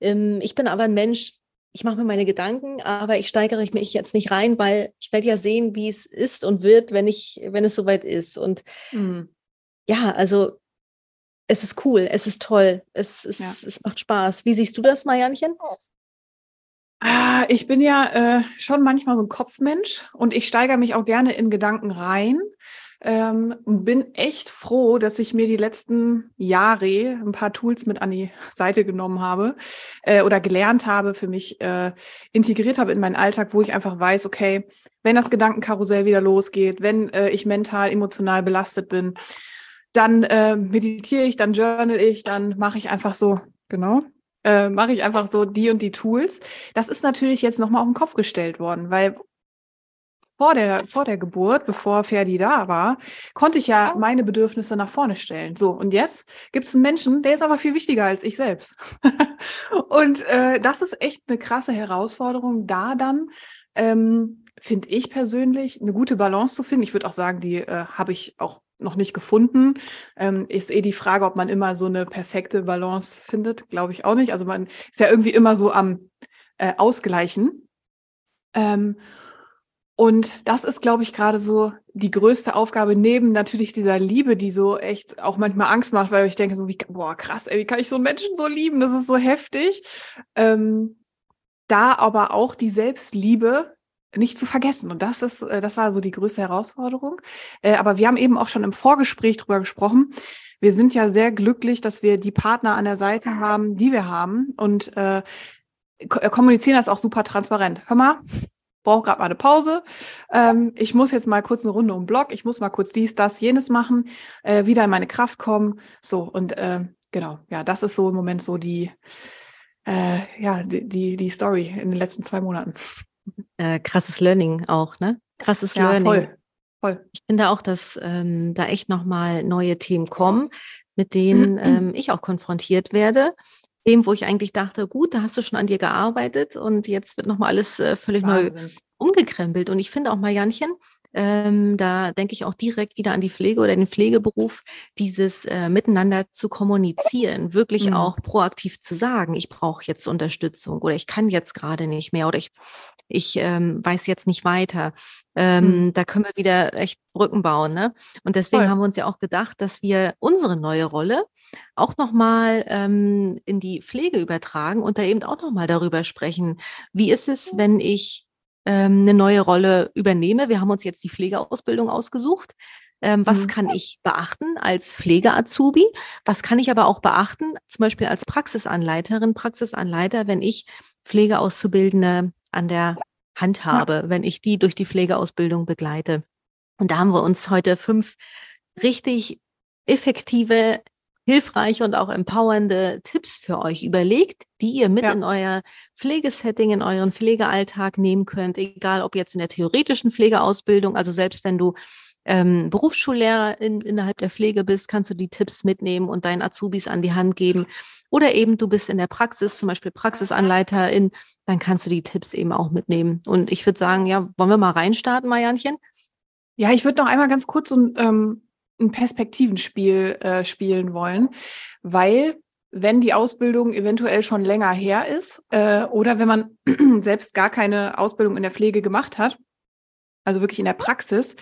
ähm, 0.00 0.40
ich 0.42 0.54
bin 0.54 0.68
aber 0.68 0.84
ein 0.84 0.94
Mensch, 0.94 1.34
ich 1.72 1.84
mache 1.84 1.96
mir 1.96 2.04
meine 2.04 2.24
Gedanken, 2.24 2.80
aber 2.82 3.18
ich 3.18 3.28
steigere 3.28 3.64
mich 3.72 3.92
jetzt 3.92 4.14
nicht 4.14 4.30
rein, 4.30 4.58
weil 4.58 4.92
ich 4.98 5.12
werde 5.12 5.26
ja 5.26 5.36
sehen, 5.36 5.74
wie 5.74 5.88
es 5.88 6.06
ist 6.06 6.44
und 6.44 6.62
wird, 6.62 6.92
wenn 6.92 7.06
ich, 7.06 7.40
wenn 7.42 7.64
es 7.64 7.74
soweit 7.74 8.04
ist. 8.04 8.38
Und 8.38 8.62
mhm. 8.92 9.28
ja, 9.88 10.12
also 10.12 10.58
es 11.46 11.62
ist 11.62 11.84
cool, 11.84 12.08
es 12.10 12.26
ist 12.26 12.42
toll, 12.42 12.82
es, 12.92 13.24
es, 13.24 13.38
ja. 13.38 13.54
es 13.66 13.80
macht 13.82 14.00
Spaß. 14.00 14.44
Wie 14.44 14.54
siehst 14.54 14.76
du 14.76 14.82
das, 14.82 15.04
Marianchen? 15.04 15.56
Ah, 17.00 17.46
ich 17.48 17.66
bin 17.66 17.80
ja 17.80 18.38
äh, 18.38 18.42
schon 18.58 18.82
manchmal 18.82 19.16
so 19.16 19.22
ein 19.22 19.28
Kopfmensch 19.28 20.04
und 20.14 20.34
ich 20.34 20.48
steigere 20.48 20.76
mich 20.76 20.94
auch 20.94 21.04
gerne 21.04 21.32
in 21.32 21.48
Gedanken 21.48 21.90
rein. 21.90 22.40
Ähm, 23.00 23.54
bin 23.64 24.12
echt 24.14 24.50
froh, 24.50 24.98
dass 24.98 25.20
ich 25.20 25.32
mir 25.32 25.46
die 25.46 25.56
letzten 25.56 26.30
Jahre 26.36 27.20
ein 27.24 27.30
paar 27.30 27.52
Tools 27.52 27.86
mit 27.86 28.02
an 28.02 28.10
die 28.10 28.30
Seite 28.50 28.84
genommen 28.84 29.20
habe 29.20 29.54
äh, 30.02 30.22
oder 30.22 30.40
gelernt 30.40 30.86
habe, 30.86 31.14
für 31.14 31.28
mich 31.28 31.60
äh, 31.60 31.92
integriert 32.32 32.78
habe 32.78 32.90
in 32.90 32.98
meinen 32.98 33.14
Alltag, 33.14 33.54
wo 33.54 33.62
ich 33.62 33.72
einfach 33.72 34.00
weiß, 34.00 34.26
okay, 34.26 34.66
wenn 35.04 35.14
das 35.14 35.30
Gedankenkarussell 35.30 36.06
wieder 36.06 36.20
losgeht, 36.20 36.82
wenn 36.82 37.08
äh, 37.10 37.30
ich 37.30 37.46
mental, 37.46 37.90
emotional 37.92 38.42
belastet 38.42 38.88
bin, 38.88 39.14
dann 39.92 40.24
äh, 40.24 40.56
meditiere 40.56 41.22
ich, 41.22 41.36
dann 41.36 41.52
journal 41.52 42.00
ich, 42.00 42.24
dann 42.24 42.56
mache 42.58 42.78
ich 42.78 42.90
einfach 42.90 43.14
so, 43.14 43.40
genau, 43.68 44.02
äh, 44.44 44.70
mache 44.70 44.92
ich 44.92 45.02
einfach 45.02 45.28
so 45.28 45.44
die 45.44 45.70
und 45.70 45.82
die 45.82 45.92
Tools. 45.92 46.40
Das 46.74 46.88
ist 46.88 47.02
natürlich 47.02 47.42
jetzt 47.42 47.58
nochmal 47.58 47.82
auf 47.82 47.88
den 47.88 47.94
Kopf 47.94 48.14
gestellt 48.14 48.58
worden, 48.58 48.90
weil 48.90 49.14
vor 50.38 50.54
der, 50.54 50.86
vor 50.86 51.04
der 51.04 51.18
Geburt, 51.18 51.66
bevor 51.66 52.04
Ferdi 52.04 52.38
da 52.38 52.68
war, 52.68 52.98
konnte 53.34 53.58
ich 53.58 53.66
ja 53.66 53.94
meine 53.98 54.22
Bedürfnisse 54.22 54.76
nach 54.76 54.88
vorne 54.88 55.16
stellen. 55.16 55.56
So, 55.56 55.72
und 55.72 55.92
jetzt 55.92 56.28
gibt 56.52 56.68
es 56.68 56.74
einen 56.74 56.82
Menschen, 56.82 57.22
der 57.22 57.34
ist 57.34 57.42
aber 57.42 57.58
viel 57.58 57.74
wichtiger 57.74 58.04
als 58.04 58.22
ich 58.22 58.36
selbst. 58.36 58.76
und 59.88 60.24
äh, 60.26 60.60
das 60.60 60.80
ist 60.80 61.02
echt 61.02 61.22
eine 61.28 61.38
krasse 61.38 61.72
Herausforderung, 61.72 62.66
da 62.66 62.94
dann, 62.94 63.26
ähm, 63.74 64.44
finde 64.60 64.88
ich 64.88 65.10
persönlich, 65.10 65.82
eine 65.82 65.92
gute 65.92 66.16
Balance 66.16 66.54
zu 66.54 66.62
finden. 66.62 66.84
Ich 66.84 66.92
würde 66.92 67.06
auch 67.06 67.12
sagen, 67.12 67.40
die 67.40 67.56
äh, 67.56 67.84
habe 67.86 68.12
ich 68.12 68.34
auch 68.38 68.62
noch 68.78 68.96
nicht 68.96 69.12
gefunden. 69.12 69.74
Ähm, 70.16 70.46
ist 70.48 70.70
eh 70.70 70.82
die 70.82 70.92
Frage, 70.92 71.24
ob 71.24 71.34
man 71.34 71.48
immer 71.48 71.74
so 71.74 71.86
eine 71.86 72.06
perfekte 72.06 72.62
Balance 72.62 73.26
findet, 73.28 73.68
glaube 73.68 73.92
ich 73.92 74.04
auch 74.04 74.14
nicht. 74.14 74.32
Also 74.32 74.44
man 74.44 74.66
ist 74.66 75.00
ja 75.00 75.08
irgendwie 75.08 75.30
immer 75.30 75.56
so 75.56 75.72
am 75.72 76.10
äh, 76.58 76.74
Ausgleichen. 76.76 77.68
Ähm, 78.54 78.98
und 80.00 80.46
das 80.46 80.62
ist, 80.62 80.80
glaube 80.80 81.02
ich, 81.02 81.12
gerade 81.12 81.40
so 81.40 81.72
die 81.92 82.12
größte 82.12 82.54
Aufgabe 82.54 82.94
neben 82.94 83.32
natürlich 83.32 83.72
dieser 83.72 83.98
Liebe, 83.98 84.36
die 84.36 84.52
so 84.52 84.78
echt 84.78 85.20
auch 85.20 85.38
manchmal 85.38 85.72
Angst 85.72 85.92
macht, 85.92 86.12
weil 86.12 86.28
ich 86.28 86.36
denke 86.36 86.54
so, 86.54 86.68
wie, 86.68 86.78
boah, 86.88 87.16
krass, 87.16 87.48
ey, 87.48 87.58
wie 87.58 87.64
kann 87.64 87.80
ich 87.80 87.88
so 87.88 87.98
Menschen 87.98 88.36
so 88.36 88.46
lieben? 88.46 88.78
Das 88.78 88.92
ist 88.92 89.08
so 89.08 89.16
heftig. 89.16 89.82
Ähm, 90.36 91.00
da 91.66 91.94
aber 91.94 92.32
auch 92.32 92.54
die 92.54 92.70
Selbstliebe 92.70 93.74
nicht 94.14 94.38
zu 94.38 94.46
vergessen. 94.46 94.92
Und 94.92 95.02
das 95.02 95.22
ist, 95.22 95.42
äh, 95.42 95.60
das 95.60 95.76
war 95.76 95.92
so 95.92 95.98
die 95.98 96.12
größte 96.12 96.42
Herausforderung. 96.42 97.20
Äh, 97.62 97.74
aber 97.74 97.98
wir 97.98 98.06
haben 98.06 98.16
eben 98.16 98.38
auch 98.38 98.46
schon 98.46 98.62
im 98.62 98.72
Vorgespräch 98.72 99.36
drüber 99.38 99.58
gesprochen. 99.58 100.14
Wir 100.60 100.72
sind 100.72 100.94
ja 100.94 101.08
sehr 101.08 101.32
glücklich, 101.32 101.80
dass 101.80 102.04
wir 102.04 102.20
die 102.20 102.30
Partner 102.30 102.76
an 102.76 102.84
der 102.84 102.96
Seite 102.96 103.40
haben, 103.40 103.76
die 103.76 103.90
wir 103.90 104.06
haben 104.06 104.54
und 104.56 104.96
äh, 104.96 105.22
kommunizieren 106.08 106.76
das 106.76 106.88
auch 106.88 106.98
super 106.98 107.24
transparent. 107.24 107.82
Hör 107.88 107.96
mal, 107.96 108.20
brauche 108.88 109.02
gerade 109.02 109.18
mal 109.18 109.26
eine 109.26 109.34
Pause. 109.34 109.82
Ähm, 110.32 110.72
ich 110.74 110.94
muss 110.94 111.10
jetzt 111.10 111.26
mal 111.26 111.42
kurz 111.42 111.62
eine 111.62 111.72
Runde 111.72 111.92
um 111.92 112.06
Block. 112.06 112.32
Ich 112.32 112.46
muss 112.46 112.58
mal 112.58 112.70
kurz 112.70 112.90
dies, 112.90 113.14
das, 113.14 113.38
jenes 113.38 113.68
machen, 113.68 114.08
äh, 114.42 114.64
wieder 114.64 114.82
in 114.82 114.88
meine 114.88 115.06
Kraft 115.06 115.38
kommen. 115.38 115.78
So, 116.00 116.22
und 116.22 116.56
äh, 116.56 116.86
genau, 117.10 117.38
ja, 117.50 117.62
das 117.64 117.82
ist 117.82 117.96
so 117.96 118.08
im 118.08 118.14
Moment 118.14 118.42
so 118.42 118.56
die, 118.56 118.90
äh, 119.86 120.20
ja, 120.40 120.62
die, 120.62 120.88
die, 120.88 121.18
die 121.18 121.28
Story 121.28 121.66
in 121.68 121.90
den 121.90 121.98
letzten 121.98 122.22
zwei 122.22 122.40
Monaten. 122.40 122.72
Äh, 123.58 123.78
krasses 123.78 124.20
Learning 124.20 124.64
auch, 124.68 124.98
ne? 125.00 125.20
Krasses 125.36 125.74
ja, 125.74 125.90
Learning. 125.90 126.06
Voll. 126.06 126.38
Voll. 126.80 127.04
Ich 127.12 127.22
finde 127.28 127.50
auch, 127.50 127.60
dass 127.60 127.98
ähm, 128.00 128.54
da 128.54 128.66
echt 128.66 128.88
nochmal 128.88 129.42
neue 129.42 129.78
Themen 129.78 130.06
kommen, 130.06 130.48
mit 130.96 131.12
denen 131.12 131.58
ähm, 131.58 131.92
ich 131.94 132.10
auch 132.10 132.22
konfrontiert 132.22 132.94
werde 132.94 133.34
dem, 133.88 134.04
wo 134.04 134.12
ich 134.12 134.24
eigentlich 134.24 134.52
dachte, 134.52 134.86
gut, 134.86 135.14
da 135.14 135.22
hast 135.22 135.36
du 135.38 135.42
schon 135.42 135.58
an 135.58 135.66
dir 135.66 135.78
gearbeitet 135.78 136.56
und 136.56 136.86
jetzt 136.86 137.16
wird 137.16 137.26
nochmal 137.26 137.48
alles 137.48 137.80
äh, 137.80 137.96
völlig 137.96 138.22
Wahnsinn. 138.22 138.64
neu 138.64 138.68
umgekrempelt. 138.98 139.70
Und 139.70 139.78
ich 139.78 139.90
finde 139.90 140.12
auch 140.12 140.16
mal, 140.16 140.30
Janchen, 140.30 140.70
ähm, 141.14 141.76
da 141.76 142.12
denke 142.12 142.34
ich 142.34 142.44
auch 142.44 142.54
direkt 142.54 142.98
wieder 142.98 143.12
an 143.12 143.20
die 143.20 143.30
Pflege 143.30 143.60
oder 143.60 143.74
den 143.74 143.86
Pflegeberuf, 143.86 144.62
dieses 144.98 145.44
äh, 145.46 145.68
Miteinander 145.68 146.30
zu 146.30 146.48
kommunizieren, 146.48 147.54
wirklich 147.54 147.86
mhm. 147.86 147.94
auch 147.94 148.16
proaktiv 148.16 148.80
zu 148.80 148.94
sagen, 148.94 149.34
ich 149.34 149.48
brauche 149.48 149.84
jetzt 149.86 150.06
Unterstützung 150.06 150.80
oder 150.82 150.94
ich 150.94 151.06
kann 151.06 151.28
jetzt 151.28 151.54
gerade 151.54 151.86
nicht 151.86 152.12
mehr 152.12 152.28
oder 152.28 152.38
ich 152.38 152.50
ich 153.08 153.36
ähm, 153.36 153.84
weiß 153.84 154.06
jetzt 154.06 154.26
nicht 154.26 154.44
weiter. 154.44 154.92
Ähm, 155.34 155.64
hm. 155.64 155.92
Da 155.94 156.04
können 156.04 156.26
wir 156.26 156.36
wieder 156.36 156.74
echt 156.74 157.00
Brücken 157.14 157.42
bauen. 157.42 157.72
Ne? 157.72 157.94
Und 158.22 158.36
deswegen 158.36 158.62
Voll. 158.62 158.68
haben 158.68 158.78
wir 158.78 158.84
uns 158.84 158.96
ja 158.96 159.06
auch 159.06 159.18
gedacht, 159.18 159.60
dass 159.60 159.82
wir 159.82 160.14
unsere 160.18 160.56
neue 160.56 160.84
Rolle 160.84 161.24
auch 161.74 161.96
nochmal 161.96 162.64
ähm, 162.68 163.40
in 163.46 163.60
die 163.60 163.80
Pflege 163.80 164.20
übertragen 164.20 164.82
und 164.82 164.98
da 164.98 165.02
eben 165.02 165.22
auch 165.22 165.40
nochmal 165.40 165.66
darüber 165.66 166.04
sprechen. 166.04 166.60
Wie 166.92 167.10
ist 167.10 167.28
es, 167.28 167.56
wenn 167.56 167.80
ich 167.80 168.27
ähm, 168.68 169.00
eine 169.00 169.14
neue 169.14 169.40
Rolle 169.40 169.90
übernehme? 169.94 170.50
Wir 170.50 170.60
haben 170.60 170.70
uns 170.70 170.84
jetzt 170.84 171.02
die 171.02 171.08
Pflegeausbildung 171.08 171.88
ausgesucht. 171.88 172.54
Ähm, 173.00 173.26
was 173.26 173.42
mhm. 173.42 173.46
kann 173.46 173.70
ich 173.70 173.98
beachten 174.02 174.58
als 174.58 174.94
Pflege-Azubi? 174.94 175.84
Was 176.24 176.42
kann 176.42 176.58
ich 176.58 176.70
aber 176.70 176.86
auch 176.86 177.00
beachten, 177.00 177.54
zum 177.66 177.84
Beispiel 177.84 178.08
als 178.08 178.26
Praxisanleiterin, 178.26 179.34
Praxisanleiter, 179.34 180.26
wenn 180.26 180.42
ich 180.42 180.66
Pflegeauszubildende 181.04 182.32
an 182.52 182.68
der 182.68 182.96
Hand 183.36 183.64
habe, 183.64 183.94
ja. 183.94 184.08
wenn 184.10 184.22
ich 184.22 184.42
die 184.42 184.58
durch 184.58 184.74
die 184.74 184.86
Pflegeausbildung 184.86 185.64
begleite. 185.64 186.24
Und 186.76 186.90
da 186.90 186.98
haben 186.98 187.12
wir 187.12 187.22
uns 187.22 187.48
heute 187.50 187.76
fünf 187.76 188.16
richtig 188.82 189.40
effektive, 189.86 190.82
hilfreiche 191.28 191.84
und 191.84 191.94
auch 191.94 192.08
empowernde 192.08 193.02
Tipps 193.04 193.36
für 193.36 193.58
euch 193.58 193.82
überlegt, 193.82 194.44
die 194.62 194.70
ihr 194.70 194.88
mit 194.88 195.04
ja. 195.04 195.12
in 195.12 195.24
euer 195.24 195.60
Pflegesetting, 195.94 196.70
in 196.70 196.80
euren 196.80 197.12
Pflegealltag 197.12 197.98
nehmen 197.98 198.24
könnt, 198.24 198.56
egal 198.56 199.02
ob 199.02 199.14
jetzt 199.14 199.34
in 199.34 199.38
der 199.38 199.48
theoretischen 199.48 200.10
Pflegeausbildung, 200.10 200.96
also 200.96 201.12
selbst 201.12 201.44
wenn 201.44 201.58
du 201.58 201.74
ähm, 202.24 202.70
Berufsschullehrer 202.70 203.60
in, 203.60 203.82
innerhalb 203.82 204.16
der 204.16 204.30
Pflege 204.30 204.64
bist, 204.64 204.88
kannst 204.88 205.10
du 205.10 205.14
die 205.14 205.28
Tipps 205.28 205.64
mitnehmen 205.64 206.08
und 206.08 206.24
deinen 206.24 206.40
Azubis 206.40 206.88
an 206.88 207.02
die 207.02 207.12
Hand 207.12 207.36
geben. 207.36 207.66
Oder 208.08 208.34
eben 208.34 208.56
du 208.56 208.66
bist 208.66 208.88
in 208.88 208.96
der 208.96 209.06
Praxis, 209.06 209.58
zum 209.58 209.68
Beispiel 209.68 209.90
Praxisanleiterin, 209.90 211.10
dann 211.44 211.58
kannst 211.58 211.84
du 211.84 211.90
die 211.90 212.02
Tipps 212.02 212.32
eben 212.32 212.52
auch 212.52 212.70
mitnehmen. 212.70 213.20
Und 213.26 213.52
ich 213.52 213.66
würde 213.66 213.78
sagen, 213.78 214.06
ja, 214.06 214.30
wollen 214.38 214.48
wir 214.48 214.56
mal 214.56 214.70
reinstarten, 214.70 215.28
Marianchen? 215.28 215.76
Ja, 216.56 216.70
ich 216.72 216.86
würde 216.86 217.02
noch 217.02 217.08
einmal 217.08 217.28
ganz 217.28 217.46
kurz 217.46 217.68
so 217.68 217.76
ein, 217.76 217.94
ähm, 217.98 218.47
ein 218.80 218.90
Perspektivenspiel 218.90 220.18
äh, 220.20 220.44
spielen 220.44 220.94
wollen, 220.94 221.30
weil 221.82 222.36
wenn 222.70 223.00
die 223.00 223.14
Ausbildung 223.14 223.72
eventuell 223.72 224.22
schon 224.22 224.44
länger 224.44 224.72
her 224.72 225.08
ist 225.08 225.44
äh, 225.50 225.84
oder 225.84 226.18
wenn 226.18 226.28
man 226.28 226.58
selbst 227.00 227.34
gar 227.34 227.50
keine 227.50 227.98
Ausbildung 227.98 228.36
in 228.36 228.42
der 228.42 228.52
Pflege 228.52 228.82
gemacht 228.82 229.18
hat, 229.18 229.38
also 230.24 230.40
wirklich 230.40 230.58
in 230.58 230.66
der 230.66 230.74
Praxis, 230.74 231.36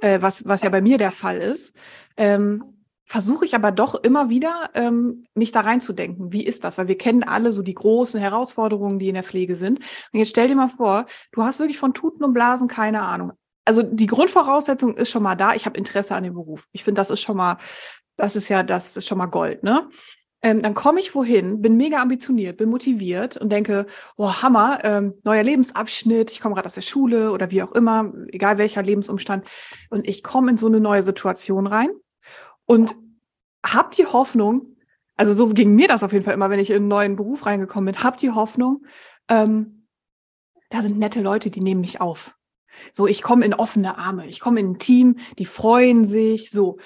äh, 0.00 0.22
was, 0.22 0.46
was 0.46 0.62
ja 0.62 0.70
bei 0.70 0.80
mir 0.80 0.98
der 0.98 1.10
Fall 1.10 1.38
ist, 1.38 1.76
ähm, 2.16 2.78
versuche 3.04 3.46
ich 3.46 3.54
aber 3.54 3.72
doch 3.72 3.94
immer 3.94 4.28
wieder, 4.28 4.70
ähm, 4.74 5.26
mich 5.34 5.50
da 5.50 5.60
reinzudenken. 5.60 6.30
Wie 6.32 6.44
ist 6.44 6.62
das? 6.62 6.76
Weil 6.76 6.88
wir 6.88 6.98
kennen 6.98 7.24
alle 7.24 7.52
so 7.52 7.62
die 7.62 7.74
großen 7.74 8.20
Herausforderungen, 8.20 8.98
die 8.98 9.08
in 9.08 9.14
der 9.14 9.24
Pflege 9.24 9.56
sind. 9.56 9.78
Und 9.78 10.18
jetzt 10.18 10.28
stell 10.28 10.46
dir 10.46 10.54
mal 10.54 10.68
vor, 10.68 11.06
du 11.32 11.42
hast 11.42 11.58
wirklich 11.58 11.78
von 11.78 11.94
Tuten 11.94 12.22
und 12.22 12.34
Blasen 12.34 12.68
keine 12.68 13.00
Ahnung. 13.02 13.32
Also 13.68 13.82
die 13.82 14.06
Grundvoraussetzung 14.06 14.96
ist 14.96 15.10
schon 15.10 15.22
mal 15.22 15.34
da. 15.34 15.54
Ich 15.54 15.66
habe 15.66 15.76
Interesse 15.76 16.14
an 16.14 16.24
dem 16.24 16.32
Beruf. 16.32 16.68
Ich 16.72 16.84
finde, 16.84 17.00
das 17.00 17.10
ist 17.10 17.20
schon 17.20 17.36
mal, 17.36 17.58
das 18.16 18.34
ist 18.34 18.48
ja, 18.48 18.62
das 18.62 18.96
ist 18.96 19.06
schon 19.06 19.18
mal 19.18 19.26
Gold, 19.26 19.62
ne? 19.62 19.90
Ähm, 20.40 20.62
dann 20.62 20.72
komme 20.72 21.00
ich 21.00 21.14
wohin, 21.14 21.60
bin 21.60 21.76
mega 21.76 22.00
ambitioniert, 22.00 22.56
bin 22.56 22.70
motiviert 22.70 23.36
und 23.36 23.50
denke, 23.50 23.86
oh 24.16 24.32
Hammer, 24.40 24.78
ähm, 24.84 25.14
neuer 25.22 25.42
Lebensabschnitt, 25.42 26.30
ich 26.30 26.40
komme 26.40 26.54
gerade 26.54 26.66
aus 26.66 26.76
der 26.76 26.80
Schule 26.80 27.32
oder 27.32 27.50
wie 27.50 27.62
auch 27.62 27.72
immer, 27.72 28.10
egal 28.28 28.56
welcher 28.56 28.82
Lebensumstand. 28.82 29.46
Und 29.90 30.08
ich 30.08 30.22
komme 30.22 30.52
in 30.52 30.56
so 30.56 30.68
eine 30.68 30.80
neue 30.80 31.02
Situation 31.02 31.66
rein 31.66 31.90
und 32.64 32.94
habe 33.66 33.94
die 33.94 34.06
Hoffnung, 34.06 34.76
also 35.16 35.34
so 35.34 35.52
ging 35.52 35.74
mir 35.74 35.88
das 35.88 36.02
auf 36.04 36.12
jeden 36.12 36.24
Fall 36.24 36.34
immer, 36.34 36.48
wenn 36.48 36.60
ich 36.60 36.70
in 36.70 36.76
einen 36.76 36.88
neuen 36.88 37.16
Beruf 37.16 37.44
reingekommen 37.44 37.92
bin, 37.92 38.02
habe 38.02 38.16
die 38.16 38.30
Hoffnung, 38.30 38.86
ähm, 39.28 39.86
da 40.70 40.80
sind 40.80 40.98
nette 40.98 41.20
Leute, 41.20 41.50
die 41.50 41.60
nehmen 41.60 41.82
mich 41.82 42.00
auf. 42.00 42.37
So, 42.92 43.06
ich 43.06 43.22
komme 43.22 43.44
in 43.44 43.54
offene 43.54 43.98
Arme, 43.98 44.26
ich 44.26 44.40
komme 44.40 44.60
in 44.60 44.72
ein 44.72 44.78
Team, 44.78 45.16
die 45.38 45.44
freuen 45.44 46.04
sich, 46.04 46.50
so. 46.50 46.78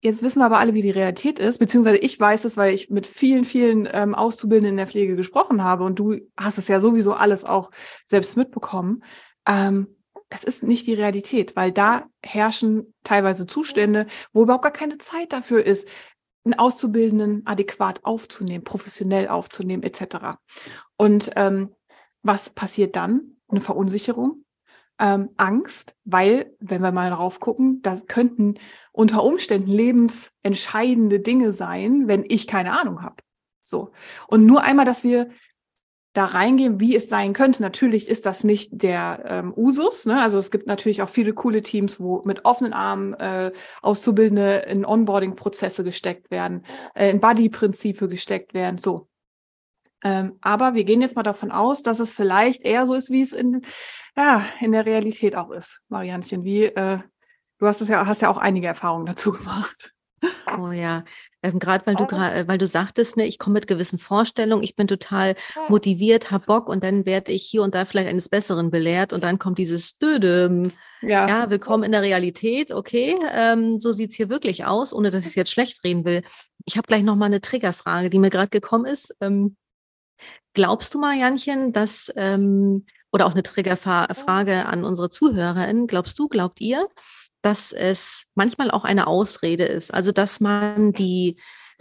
Jetzt 0.00 0.22
wissen 0.22 0.40
wir 0.40 0.46
aber 0.46 0.58
alle, 0.58 0.74
wie 0.74 0.82
die 0.82 0.90
Realität 0.90 1.38
ist, 1.38 1.58
beziehungsweise 1.58 1.98
ich 1.98 2.18
weiß 2.18 2.44
es, 2.44 2.56
weil 2.56 2.74
ich 2.74 2.90
mit 2.90 3.06
vielen, 3.06 3.44
vielen 3.44 3.88
ähm, 3.92 4.16
Auszubildenden 4.16 4.72
in 4.72 4.76
der 4.78 4.88
Pflege 4.88 5.14
gesprochen 5.14 5.62
habe 5.62 5.84
und 5.84 5.96
du 5.98 6.16
hast 6.36 6.58
es 6.58 6.66
ja 6.66 6.80
sowieso 6.80 7.14
alles 7.14 7.44
auch 7.44 7.70
selbst 8.04 8.36
mitbekommen. 8.36 9.04
Ähm, 9.46 9.96
es 10.28 10.44
ist 10.44 10.64
nicht 10.64 10.86
die 10.86 10.94
Realität, 10.94 11.54
weil 11.54 11.70
da 11.72 12.06
herrschen 12.22 12.94
teilweise 13.04 13.46
Zustände, 13.46 14.06
wo 14.32 14.42
überhaupt 14.42 14.64
gar 14.64 14.72
keine 14.72 14.98
Zeit 14.98 15.32
dafür 15.32 15.64
ist, 15.64 15.88
einen 16.44 16.54
Auszubildenden 16.54 17.46
adäquat 17.46 18.04
aufzunehmen, 18.04 18.64
professionell 18.64 19.28
aufzunehmen, 19.28 19.82
etc. 19.82 20.38
Und 20.96 21.30
ähm, 21.36 21.74
was 22.22 22.50
passiert 22.50 22.96
dann? 22.96 23.36
Eine 23.48 23.60
Verunsicherung, 23.60 24.41
ähm, 25.02 25.30
Angst, 25.36 25.96
weil, 26.04 26.54
wenn 26.60 26.80
wir 26.80 26.92
mal 26.92 27.10
darauf 27.10 27.40
gucken, 27.40 27.82
das 27.82 28.06
könnten 28.06 28.54
unter 28.92 29.24
Umständen 29.24 29.68
lebensentscheidende 29.68 31.18
Dinge 31.18 31.52
sein, 31.52 32.06
wenn 32.06 32.24
ich 32.28 32.46
keine 32.46 32.78
Ahnung 32.78 33.02
habe. 33.02 33.16
So. 33.62 33.90
Und 34.28 34.46
nur 34.46 34.62
einmal, 34.62 34.86
dass 34.86 35.02
wir 35.02 35.30
da 36.12 36.26
reingehen, 36.26 36.78
wie 36.78 36.94
es 36.94 37.08
sein 37.08 37.32
könnte. 37.32 37.62
Natürlich 37.62 38.08
ist 38.08 38.26
das 38.26 38.44
nicht 38.44 38.82
der 38.82 39.24
ähm, 39.26 39.52
Usus. 39.56 40.06
Ne? 40.06 40.22
Also 40.22 40.38
es 40.38 40.50
gibt 40.50 40.66
natürlich 40.66 41.02
auch 41.02 41.08
viele 41.08 41.32
coole 41.32 41.62
Teams, 41.62 41.98
wo 41.98 42.22
mit 42.24 42.44
offenen 42.44 42.72
Armen 42.72 43.14
äh, 43.14 43.50
Auszubildende 43.80 44.58
in 44.68 44.84
Onboarding-Prozesse 44.84 45.84
gesteckt 45.84 46.30
werden, 46.30 46.64
äh, 46.94 47.10
in 47.10 47.18
Buddy-Prinzipe 47.18 48.08
gesteckt 48.08 48.54
werden. 48.54 48.78
So. 48.78 49.08
Ähm, 50.04 50.38
aber 50.40 50.74
wir 50.74 50.84
gehen 50.84 51.00
jetzt 51.00 51.16
mal 51.16 51.22
davon 51.22 51.50
aus, 51.50 51.82
dass 51.82 52.00
es 52.00 52.14
vielleicht 52.14 52.62
eher 52.62 52.86
so 52.86 52.94
ist, 52.94 53.10
wie 53.10 53.22
es 53.22 53.32
in, 53.32 53.62
ja, 54.16 54.44
in 54.60 54.72
der 54.72 54.86
Realität 54.86 55.36
auch 55.36 55.50
ist, 55.50 55.82
Marianchen. 55.88 56.44
Wie, 56.44 56.64
äh, 56.64 56.98
du 57.58 57.66
hast 57.66 57.80
es 57.80 57.88
ja, 57.88 58.06
hast 58.06 58.22
ja 58.22 58.30
auch 58.30 58.38
einige 58.38 58.66
Erfahrungen 58.66 59.06
dazu 59.06 59.32
gemacht. 59.32 59.92
Oh 60.56 60.70
ja, 60.70 61.04
ähm, 61.42 61.58
gerade 61.58 61.84
weil 61.86 61.96
du 61.96 62.06
gerade, 62.06 62.36
äh, 62.36 62.48
weil 62.48 62.58
du 62.58 62.66
sagtest, 62.66 63.16
ne, 63.16 63.26
ich 63.26 63.38
komme 63.38 63.54
mit 63.54 63.66
gewissen 63.66 63.98
Vorstellungen, 63.98 64.62
ich 64.62 64.76
bin 64.76 64.86
total 64.86 65.34
motiviert, 65.68 66.30
hab 66.30 66.46
Bock 66.46 66.68
und 66.68 66.84
dann 66.84 67.06
werde 67.06 67.32
ich 67.32 67.42
hier 67.42 67.62
und 67.62 67.74
da 67.74 67.84
vielleicht 67.84 68.08
eines 68.08 68.28
Besseren 68.28 68.70
belehrt 68.70 69.12
und 69.12 69.24
dann 69.24 69.38
kommt 69.40 69.58
dieses 69.58 69.98
Dödem. 69.98 70.70
Ja. 71.00 71.26
ja, 71.26 71.50
willkommen 71.50 71.82
in 71.82 71.92
der 71.92 72.02
Realität, 72.02 72.70
okay, 72.70 73.16
ähm, 73.34 73.78
so 73.78 73.90
sieht's 73.90 74.14
hier 74.14 74.28
wirklich 74.28 74.64
aus, 74.64 74.94
ohne 74.94 75.10
dass 75.10 75.24
ich 75.24 75.30
es 75.30 75.34
jetzt 75.34 75.50
schlecht 75.50 75.82
reden 75.82 76.04
will. 76.04 76.22
Ich 76.64 76.76
habe 76.76 76.86
gleich 76.86 77.02
nochmal 77.02 77.26
eine 77.26 77.40
Triggerfrage, 77.40 78.08
die 78.08 78.20
mir 78.20 78.30
gerade 78.30 78.50
gekommen 78.50 78.84
ist. 78.84 79.16
Ähm, 79.20 79.56
glaubst 80.54 80.94
du 80.94 80.98
mal, 80.98 81.16
Janchen, 81.16 81.72
dass, 81.72 82.12
ähm, 82.16 82.86
oder 83.12 83.26
auch 83.26 83.32
eine 83.32 83.42
Triggerfrage 83.42 84.66
an 84.66 84.84
unsere 84.84 85.10
ZuhörerInnen, 85.10 85.86
glaubst 85.86 86.18
du, 86.18 86.28
glaubt 86.28 86.60
ihr, 86.60 86.88
dass 87.42 87.72
es 87.72 88.24
manchmal 88.34 88.70
auch 88.70 88.84
eine 88.84 89.06
Ausrede 89.06 89.64
ist. 89.64 89.92
Also 89.92 90.12
dass 90.12 90.40
man 90.40 90.92
die 90.92 91.36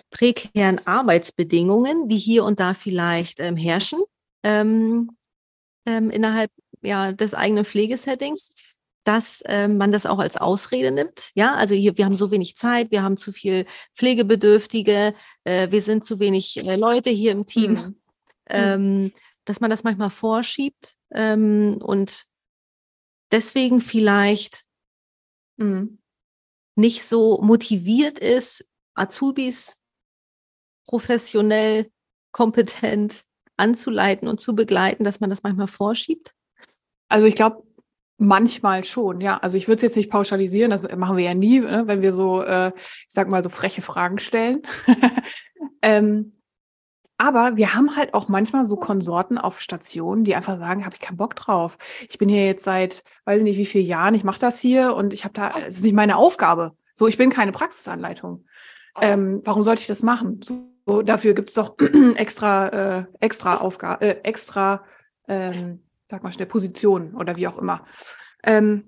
prekären 0.10 0.86
Arbeitsbedingungen, 0.86 2.10
die 2.10 2.17
hier 2.17 2.43
und 2.43 2.60
da 2.60 2.74
vielleicht 2.74 3.39
ähm, 3.39 3.55
herrschen, 3.55 4.01
ähm, 4.43 5.12
ähm, 5.86 6.10
innerhalb 6.10 6.51
ja, 6.81 7.12
des 7.12 7.33
eigenen 7.33 7.63
Pflegesettings, 7.63 8.53
dass 9.03 9.41
ähm, 9.45 9.77
man 9.77 9.91
das 9.91 10.05
auch 10.05 10.19
als 10.19 10.38
Ausrede 10.38 10.91
nimmt. 10.91 11.31
Ja, 11.33 11.55
also 11.55 11.74
hier, 11.74 11.98
wir 11.98 12.05
haben 12.05 12.15
so 12.15 12.29
wenig 12.29 12.55
Zeit, 12.55 12.91
wir 12.91 13.03
haben 13.03 13.17
zu 13.17 13.31
viel 13.31 13.65
Pflegebedürftige, 13.95 15.15
äh, 15.43 15.71
wir 15.71 15.81
sind 15.81 16.05
zu 16.05 16.19
wenig 16.19 16.57
äh, 16.57 16.75
Leute 16.75 17.10
hier 17.10 17.31
im 17.31 17.45
Team, 17.45 17.71
mhm. 17.74 18.00
Ähm, 18.51 19.12
dass 19.46 19.60
man 19.60 19.70
das 19.70 19.84
manchmal 19.84 20.10
vorschiebt 20.10 20.96
ähm, 21.13 21.77
und 21.81 22.25
deswegen 23.31 23.81
vielleicht 23.81 24.63
mhm. 25.58 26.00
nicht 26.75 27.03
so 27.05 27.41
motiviert 27.41 28.20
ist, 28.20 28.67
Azubis 28.93 29.77
professionell, 30.86 31.91
kompetent 32.31 33.22
anzuleiten 33.58 34.27
und 34.27 34.41
zu 34.41 34.55
begleiten, 34.55 35.03
dass 35.03 35.20
man 35.20 35.29
das 35.29 35.43
manchmal 35.43 35.67
vorschiebt? 35.67 36.34
Also 37.08 37.27
ich 37.27 37.36
glaube, 37.36 37.63
Manchmal 38.24 38.84
schon, 38.84 39.20
ja. 39.20 39.38
Also 39.38 39.58
ich 39.58 39.67
würde 39.67 39.77
es 39.77 39.81
jetzt 39.81 39.96
nicht 39.96 40.12
pauschalisieren, 40.12 40.70
das 40.70 40.84
machen 40.96 41.17
wir 41.17 41.24
ja 41.24 41.34
nie, 41.34 41.60
ne, 41.60 41.88
wenn 41.88 42.03
wir 42.03 42.12
so, 42.13 42.43
äh, 42.43 42.67
ich 42.77 43.05
sag 43.08 43.27
mal, 43.27 43.41
so 43.41 43.50
freche 43.50 43.81
Fragen 43.81 44.20
stellen. 44.20 44.62
ähm, 45.81 46.31
aber 47.22 47.56
wir 47.56 47.75
haben 47.75 47.96
halt 47.96 48.16
auch 48.16 48.30
manchmal 48.30 48.66
so 48.66 48.78
Konsorten 48.78 49.38
auf 49.38 49.62
Stationen, 49.62 50.24
die 50.24 50.34
einfach 50.34 50.58
sagen, 50.58 50.86
habe 50.86 50.96
ich 50.96 51.01
keinen 51.01 51.18
Bock 51.18 51.36
drauf. 51.36 51.78
Ich 52.10 52.18
bin 52.18 52.28
hier 52.28 52.48
jetzt 52.48 52.63
seit, 52.63 53.04
weiß 53.25 53.38
ich 53.38 53.44
nicht, 53.44 53.60
wie 53.60 53.68
viele 53.68 53.84
Jahren, 53.84 54.16
ich 54.16 54.24
mache 54.24 54.40
das 54.40 54.60
hier 54.60 54.96
und 54.96 55.13
ich 55.13 55.24
habe 55.24 55.36
da, 55.36 55.51
es 55.68 55.78
ist 55.78 55.84
nicht 55.84 55.94
meine 55.94 56.18
Aufgabe. 56.18 56.75
So, 56.96 57.08
ich 57.08 57.20
bin 57.20 57.30
keine 57.30 57.51
Praxisanleitung. 57.51 58.46
Ähm, 59.00 59.42
warum 59.46 59.62
sollte 59.62 59.82
ich 59.82 59.88
das 59.88 60.01
machen? 60.01 60.40
So, 60.42 61.04
dafür 61.04 61.36
gibt 61.36 61.50
es 61.50 61.56
doch 61.56 61.75
extra, 62.16 62.68
äh, 62.70 63.06
extra 63.20 63.58
Aufgabe, 63.58 64.04
äh, 64.04 64.22
extra, 64.24 64.84
ähm, 65.28 65.84
sag 66.10 66.24
mal 66.24 66.34
schnell, 66.34 66.48
Positionen 66.48 67.13
oder 67.13 67.38
wie 67.38 67.48
auch 67.48 67.60
immer. 67.60 67.86
Ähm, 68.44 68.88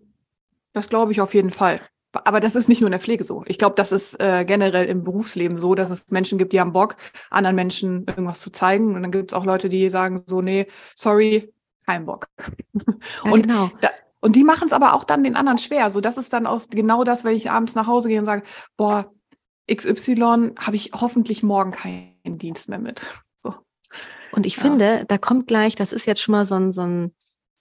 das 0.74 0.90
glaube 0.90 1.12
ich 1.12 1.22
auf 1.22 1.36
jeden 1.36 1.52
Fall 1.52 1.80
aber 2.14 2.40
das 2.40 2.56
ist 2.56 2.70
nicht 2.70 2.82
nur 2.82 2.88
in 2.88 2.92
der 2.92 3.00
Pflege 3.00 3.24
so. 3.24 3.44
Ich 3.48 3.58
glaube, 3.58 3.76
das 3.76 3.92
ist 3.92 4.20
äh, 4.20 4.46
generell 4.46 4.86
im 4.86 5.04
Berufsleben 5.04 5.58
so, 5.58 5.76
dass 5.76 5.90
es 5.90 6.12
Menschen 6.12 6.38
gibt, 6.38 6.54
die 6.54 6.60
haben 6.60 6.74
Bock, 6.74 6.96
anderen 7.30 7.56
Menschen 7.56 8.06
irgendwas 8.08 8.40
zu 8.40 8.52
zeigen. 8.52 8.96
Und 8.96 9.02
dann 9.02 9.12
gibt 9.12 9.32
es 9.32 9.38
auch 9.38 9.46
Leute, 9.46 9.70
die 9.70 9.90
sagen 9.90 10.24
so, 10.26 10.42
nee, 10.42 10.68
sorry, 10.96 11.54
kein 11.86 12.06
Bock. 12.06 12.28
Ja, 13.26 13.32
und, 13.32 13.44
genau. 13.44 13.70
da, 13.82 13.90
und 14.22 14.36
die 14.36 14.44
machen 14.44 14.68
es 14.68 14.74
aber 14.74 14.94
auch 14.94 15.04
dann 15.04 15.24
den 15.24 15.36
anderen 15.36 15.58
schwer. 15.58 15.90
So, 15.90 16.00
das 16.00 16.18
ist 16.18 16.32
dann 16.32 16.48
auch 16.48 16.62
genau 16.70 17.04
das, 17.04 17.24
wenn 17.24 17.36
ich 17.36 17.52
abends 17.52 17.76
nach 17.76 17.88
Hause 17.88 18.10
gehe 18.10 18.20
und 18.20 18.26
sage, 18.26 18.44
boah, 18.78 19.12
XY 19.70 20.52
habe 20.58 20.76
ich 20.76 20.92
hoffentlich 20.94 21.44
morgen 21.44 21.72
keinen 21.72 22.38
Dienst 22.38 22.70
mehr 22.70 22.80
mit. 22.80 23.06
So. 23.40 23.56
Und 24.32 24.46
ich 24.46 24.56
ja. 24.58 24.62
finde, 24.62 25.06
da 25.08 25.18
kommt 25.18 25.48
gleich, 25.48 25.76
das 25.76 25.92
ist 25.92 26.06
jetzt 26.06 26.22
schon 26.22 26.34
mal 26.34 26.46
so 26.46 26.56
ein, 26.56 26.72
so 26.72 26.84
ein, 26.84 27.14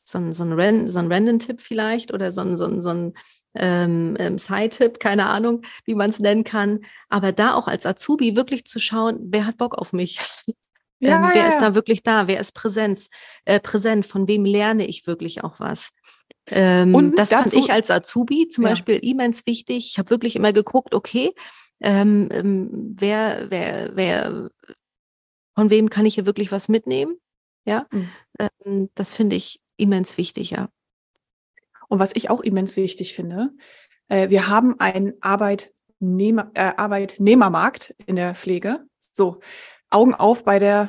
so 0.05 0.19
ein, 0.19 0.33
so 0.33 0.45
ein, 0.45 0.89
so 0.89 0.99
ein 0.99 1.13
Random-Tipp 1.13 1.61
vielleicht 1.61 2.13
oder 2.13 2.33
so 2.33 2.43
ein, 2.43 2.57
so 2.57 2.67
ein, 2.67 2.83
so 2.83 2.91
ein 2.91 3.15
ähm, 3.55 4.17
ähm, 4.19 4.39
Side-Tipp, 4.39 4.99
keine 4.99 5.27
Ahnung, 5.27 5.63
wie 5.85 5.95
man 5.95 6.11
es 6.11 6.19
nennen 6.19 6.45
kann. 6.45 6.81
Aber 7.09 7.33
da 7.33 7.55
auch 7.55 7.69
als 7.69 7.87
Azubi 7.87 8.37
wirklich 8.37 8.65
zu 8.65 8.81
schauen, 8.81 9.19
wer 9.25 9.47
hat 9.47 9.59
Bock 9.59 9.77
auf 9.77 9.93
mich? 9.93 10.19
Ja, 10.99 11.17
ähm, 11.17 11.31
wer 11.35 11.43
ja, 11.43 11.49
ist 11.49 11.59
da 11.59 11.75
wirklich 11.75 12.03
da? 12.05 12.29
Wer 12.29 12.41
ist 12.41 12.53
Präsenz, 12.53 13.11
äh, 13.45 13.59
präsent? 13.59 14.07
Von 14.07 14.29
wem 14.29 14.45
lerne 14.45 14.87
ich 14.87 15.07
wirklich 15.07 15.43
auch 15.43 15.59
was? 15.59 15.91
Ähm, 16.51 16.95
und 16.95 17.19
das 17.19 17.31
dazu, 17.31 17.51
fand 17.51 17.65
ich 17.65 17.73
als 17.73 17.91
Azubi 17.91 18.49
zum 18.49 18.65
ja. 18.65 18.71
Beispiel 18.71 18.97
immens 18.97 19.45
wichtig. 19.47 19.91
Ich 19.91 19.99
habe 19.99 20.11
wirklich 20.11 20.37
immer 20.37 20.53
geguckt, 20.53 20.95
okay, 20.95 21.33
ähm, 21.81 22.29
ähm, 22.31 22.95
wer, 22.99 23.47
wer, 23.51 23.91
wer, 23.97 24.51
von 25.57 25.71
wem 25.71 25.91
kann 25.91 26.07
ich 26.07 26.15
hier 26.15 26.27
wirklich 26.27 26.53
was 26.53 26.69
mitnehmen? 26.69 27.17
Ja, 27.65 27.87
mhm. 27.91 28.91
das 28.95 29.13
finde 29.13 29.37
ich 29.37 29.61
immens 29.77 30.19
wichtig, 30.19 30.51
ja. 30.51 30.69
Und 31.93 31.99
was 31.99 32.17
ich 32.17 32.31
auch 32.31 32.41
immens 32.41 32.79
wichtig 32.79 33.15
finde, 33.15 33.51
äh, 34.09 34.31
wir 34.31 34.49
haben 34.49 34.81
einen 34.81 35.13
Arbeitnehmer, 35.21 36.51
äh, 36.55 36.73
Arbeitnehmermarkt 36.75 37.95
in 38.07 38.17
der 38.17 38.35
Pflege. 38.35 38.87
So, 38.99 39.41
Augen 39.91 40.15
auf 40.15 40.43
bei 40.43 40.59
der 40.59 40.89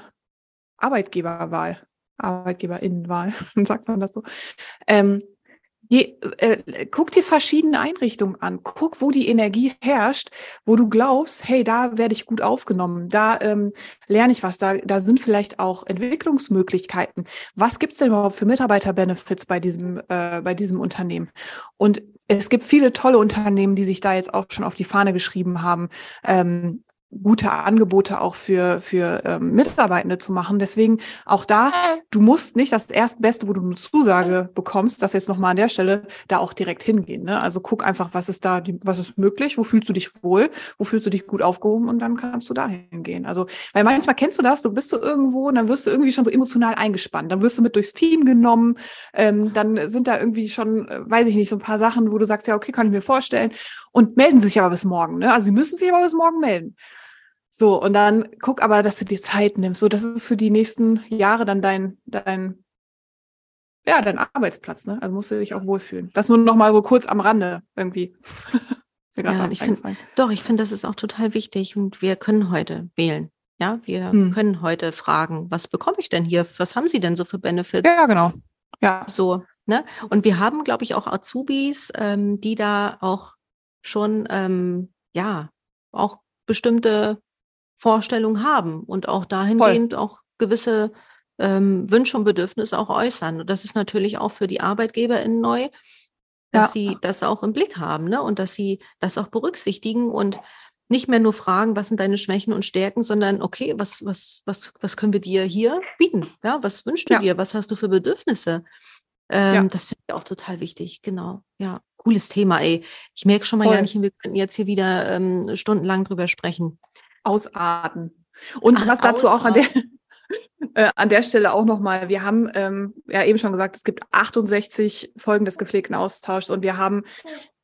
Arbeitgeberwahl, 0.78 1.86
Arbeitgeberinnenwahl, 2.16 3.34
sagt 3.66 3.90
man 3.90 4.00
das 4.00 4.14
so. 4.14 4.24
Ähm, 4.88 5.20
Je, 5.90 6.16
äh, 6.38 6.86
guck 6.86 7.12
dir 7.12 7.24
verschiedene 7.24 7.80
Einrichtungen 7.80 8.42
an. 8.42 8.62
Guck, 8.64 9.02
wo 9.02 9.12
die 9.12 9.28
Energie 9.28 9.74
herrscht, 9.82 10.30
wo 10.66 10.76
du 10.76 10.88
glaubst, 10.88 11.48
hey, 11.48 11.64
da 11.64 11.98
werde 11.98 12.14
ich 12.14 12.26
gut 12.26 12.42
aufgenommen, 12.42 13.10
da 13.10 13.40
ähm, 13.42 13.74
lerne 14.08 14.32
ich 14.32 14.44
was, 14.44 14.58
da, 14.58 14.78
da 14.78 15.00
sind 15.00 15.20
vielleicht 15.20 15.60
auch 15.60 15.86
Entwicklungsmöglichkeiten. 15.86 17.26
Was 17.56 17.80
gibt's 17.80 17.98
denn 18.00 18.08
überhaupt 18.10 18.36
für 18.36 18.46
Mitarbeiterbenefits 18.46 19.46
bei 19.46 19.60
diesem, 19.60 20.02
äh, 20.08 20.42
bei 20.42 20.54
diesem 20.54 20.80
Unternehmen? 20.80 21.30
Und 21.78 22.02
es 22.28 22.50
gibt 22.50 22.64
viele 22.64 22.94
tolle 22.94 23.18
Unternehmen, 23.18 23.76
die 23.76 23.84
sich 23.84 24.00
da 24.00 24.14
jetzt 24.14 24.34
auch 24.34 24.46
schon 24.50 24.66
auf 24.66 24.76
die 24.76 24.86
Fahne 24.86 25.14
geschrieben 25.14 25.62
haben, 25.62 25.90
ähm, 26.26 26.84
gute 27.22 27.52
Angebote 27.52 28.22
auch 28.22 28.36
für, 28.36 28.82
für 28.82 29.22
ähm, 29.26 29.52
Mitarbeitende 29.52 30.18
zu 30.18 30.32
machen. 30.32 30.60
Deswegen 30.60 31.00
auch 31.26 31.46
da, 31.46 31.72
du 32.12 32.22
musst 32.22 32.56
nicht 32.56 32.72
das 32.72 32.90
Erstbeste, 32.90 33.48
wo 33.48 33.54
du 33.54 33.62
eine 33.62 33.76
Zusage 33.76 34.50
bekommst, 34.56 35.02
das 35.02 35.14
jetzt 35.14 35.30
nochmal 35.30 35.52
an 35.52 35.58
der 35.58 35.70
Stelle, 35.70 36.04
da 36.28 36.38
auch 36.38 36.54
direkt 36.54 36.84
hingehen. 36.84 37.24
Ne? 37.24 37.40
Also 37.40 37.60
guck 37.60 37.86
einfach, 37.86 38.10
was 38.14 38.30
ist 38.30 38.46
da, 38.46 38.64
was 38.84 39.00
ist 39.00 39.18
möglich, 39.18 39.58
wo 39.58 39.64
fühlst 39.64 39.90
du 39.90 39.94
dich 39.94 40.24
wohl, 40.24 40.50
wo 40.78 40.86
fühlst 40.86 41.06
du 41.06 41.10
dich 41.10 41.28
gut 41.28 41.42
aufgehoben 41.42 41.90
und 41.90 42.00
dann 42.00 42.18
kannst 42.18 42.50
du 42.50 42.54
da 42.54 42.68
hingehen. 42.68 43.26
Also, 43.26 43.48
weil 43.74 43.84
manchmal 43.84 44.16
kennst 44.16 44.40
du 44.40 44.44
das, 44.44 44.62
so 44.62 44.72
bist 44.72 44.92
du 44.94 44.98
irgendwo 44.98 45.48
und 45.48 45.56
dann 45.56 45.68
wirst 45.68 45.88
du 45.88 45.92
irgendwie 45.92 46.12
schon 46.12 46.26
so 46.26 46.32
emotional 46.32 46.76
eingespannt. 46.76 47.32
Dann 47.32 47.42
wirst 47.42 47.58
du 47.58 47.62
mit 47.62 47.76
durchs 47.76 47.94
Team 47.94 48.26
genommen, 48.26 48.78
ähm, 49.14 49.54
dann 49.54 49.88
sind 49.90 50.08
da 50.08 50.20
irgendwie 50.20 50.50
schon, 50.50 50.88
äh, 50.88 51.00
weiß 51.10 51.28
ich 51.28 51.36
nicht, 51.36 51.50
so 51.50 51.56
ein 51.56 51.60
paar 51.60 51.78
Sachen, 51.78 52.12
wo 52.12 52.18
du 52.18 52.26
sagst, 52.26 52.48
ja, 52.48 52.56
okay, 52.56 52.72
kann 52.72 52.88
ich 52.88 52.94
mir 52.94 53.02
vorstellen. 53.02 53.52
Und 53.92 54.18
melden 54.18 54.40
sich 54.40 54.60
aber 54.60 54.72
bis 54.72 54.86
morgen. 54.86 55.20
Ne? 55.20 55.32
Also 55.32 55.46
sie 55.46 55.52
müssen 55.52 55.78
sich 55.78 55.92
aber 55.92 56.04
bis 56.04 56.14
morgen 56.14 56.40
melden. 56.40 56.76
So, 57.56 57.80
und 57.80 57.94
dann 57.94 58.30
guck 58.40 58.64
aber, 58.64 58.82
dass 58.82 58.98
du 58.98 59.06
dir 59.06 59.22
Zeit 59.22 59.60
nimmst. 59.60 59.80
So, 59.80 59.88
das 59.88 60.02
ist 60.02 60.28
für 60.28 60.36
die 60.36 60.50
nächsten 60.50 61.04
Jahre 61.10 61.46
dann 61.46 61.62
dein, 61.62 62.00
dein, 62.06 62.64
ja, 63.86 64.02
dein 64.02 64.18
Arbeitsplatz, 64.18 64.88
ne? 64.88 64.98
Also 65.00 65.14
musst 65.14 65.30
du 65.30 65.38
dich 65.38 65.54
auch 65.54 65.64
wohlfühlen. 65.64 66.10
Das 66.16 66.30
nur 66.30 66.40
noch 66.40 66.56
mal 66.56 66.74
so 66.74 66.82
kurz 66.82 67.06
am 67.06 67.20
Rande 67.20 67.62
irgendwie. 67.76 68.16
ja, 69.16 69.48
ich 69.52 69.60
finde, 69.60 69.96
doch, 70.16 70.32
ich 70.32 70.42
finde, 70.42 70.64
das 70.64 70.72
ist 70.72 70.84
auch 70.84 70.96
total 70.96 71.36
wichtig 71.36 71.78
und 71.78 72.02
wir 72.02 72.16
können 72.16 72.50
heute 72.50 72.90
wählen. 72.96 73.30
Ja, 73.60 73.80
wir 73.84 74.10
hm. 74.10 74.34
können 74.34 74.64
heute 74.64 74.92
fragen, 74.92 75.52
was 75.52 75.68
bekomme 75.68 75.98
ich 76.00 76.10
denn 76.10 76.26
hier? 76.26 76.48
Was 76.58 76.76
haben 76.76 76.90
Sie 76.90 77.00
denn 77.00 77.16
so 77.16 77.24
für 77.24 77.38
Benefits? 77.38 77.88
Ja, 77.88 78.08
genau. 78.08 78.34
Ja. 78.82 79.06
So, 79.08 79.44
ne? 79.68 79.86
Und 80.10 80.26
wir 80.26 80.40
haben, 80.40 80.64
glaube 80.64 80.84
ich, 80.84 80.96
auch 80.96 81.06
Azubis, 81.06 81.92
ähm, 81.94 82.42
die 82.42 82.56
da 82.56 82.98
auch 83.00 83.36
schon, 83.84 84.26
ähm, 84.32 84.92
ja, 85.14 85.52
auch 85.92 86.18
bestimmte 86.48 87.22
Vorstellung 87.84 88.42
haben 88.42 88.80
und 88.80 89.10
auch 89.10 89.26
dahingehend 89.26 89.92
Voll. 89.92 90.02
auch 90.02 90.22
gewisse 90.38 90.94
ähm, 91.38 91.92
Wünsche 91.92 92.16
und 92.16 92.24
Bedürfnisse 92.24 92.80
auch 92.80 92.90
äußern. 92.90 93.42
Und 93.42 93.50
das 93.50 93.66
ist 93.66 93.76
natürlich 93.76 94.18
auch 94.20 94.32
für 94.32 94.48
die 94.48 94.62
ArbeitgeberInnen 94.62 95.42
neu, 95.42 95.68
dass 96.54 96.74
ja. 96.74 96.82
sie 96.82 96.98
das 97.02 97.24
auch 97.24 97.44
im 97.44 97.52
Blick 97.52 97.78
haben 97.78 98.06
ne? 98.06 98.22
und 98.22 98.40
dass 98.40 98.54
sie 98.54 98.80
das 99.02 99.18
auch 99.18 99.28
berücksichtigen 99.28 100.10
und 100.10 100.40
nicht 100.88 101.10
mehr 101.10 101.20
nur 101.20 101.34
fragen, 101.34 101.76
was 101.76 101.90
sind 101.90 102.00
deine 102.00 102.18
Schwächen 102.18 102.54
und 102.54 102.64
Stärken, 102.64 103.04
sondern 103.04 103.42
okay, 103.42 103.74
was, 103.76 104.06
was, 104.06 104.44
was, 104.46 104.74
was 104.80 104.96
können 104.96 105.12
wir 105.12 105.20
dir 105.20 105.44
hier 105.44 105.82
bieten? 105.98 106.26
Ja, 106.42 106.60
was 106.62 106.86
wünschst 106.86 107.10
du 107.10 107.16
ja. 107.16 107.20
dir? 107.20 107.38
Was 107.38 107.54
hast 107.54 107.70
du 107.70 107.76
für 107.76 107.90
Bedürfnisse? 107.90 108.64
Ähm, 109.30 109.56
ja. 109.56 109.64
Das 109.64 109.88
finde 109.88 110.02
ich 110.08 110.14
auch 110.14 110.24
total 110.24 110.62
wichtig, 110.62 111.02
genau. 111.02 111.44
Ja, 111.58 111.82
cooles 111.98 112.30
Thema, 112.30 112.62
ey. 112.62 112.86
Ich 113.14 113.26
merke 113.26 113.44
schon 113.44 113.60
mal 113.60 113.66
Voll. 113.66 113.76
ja 113.76 113.82
nicht, 113.82 114.02
wir 114.02 114.12
könnten 114.12 114.38
jetzt 114.38 114.56
hier 114.56 114.68
wieder 114.68 115.10
ähm, 115.10 115.58
stundenlang 115.58 116.06
drüber 116.06 116.30
sprechen 116.30 116.80
ausarten. 117.24 118.26
Und 118.62 118.80
Ach, 118.80 118.88
was 118.88 119.00
dazu 119.00 119.28
ausarten. 119.30 119.62
auch 119.62 119.66
an 119.66 119.84
der, 120.74 120.86
äh, 120.88 120.92
an 120.96 121.10
der 121.10 121.24
Stelle 121.24 121.54
auch 121.54 121.66
nochmal, 121.66 122.10
wir 122.10 122.24
haben 122.24 122.50
ähm, 122.54 122.94
ja 123.08 123.24
eben 123.24 123.38
schon 123.38 123.52
gesagt, 123.52 123.76
es 123.76 123.84
gibt 123.84 124.04
68 124.12 125.14
Folgen 125.18 125.46
des 125.46 125.58
gepflegten 125.58 125.96
Austauschs 125.96 126.50
und 126.50 126.64
wir 126.64 126.78
haben, 126.78 127.04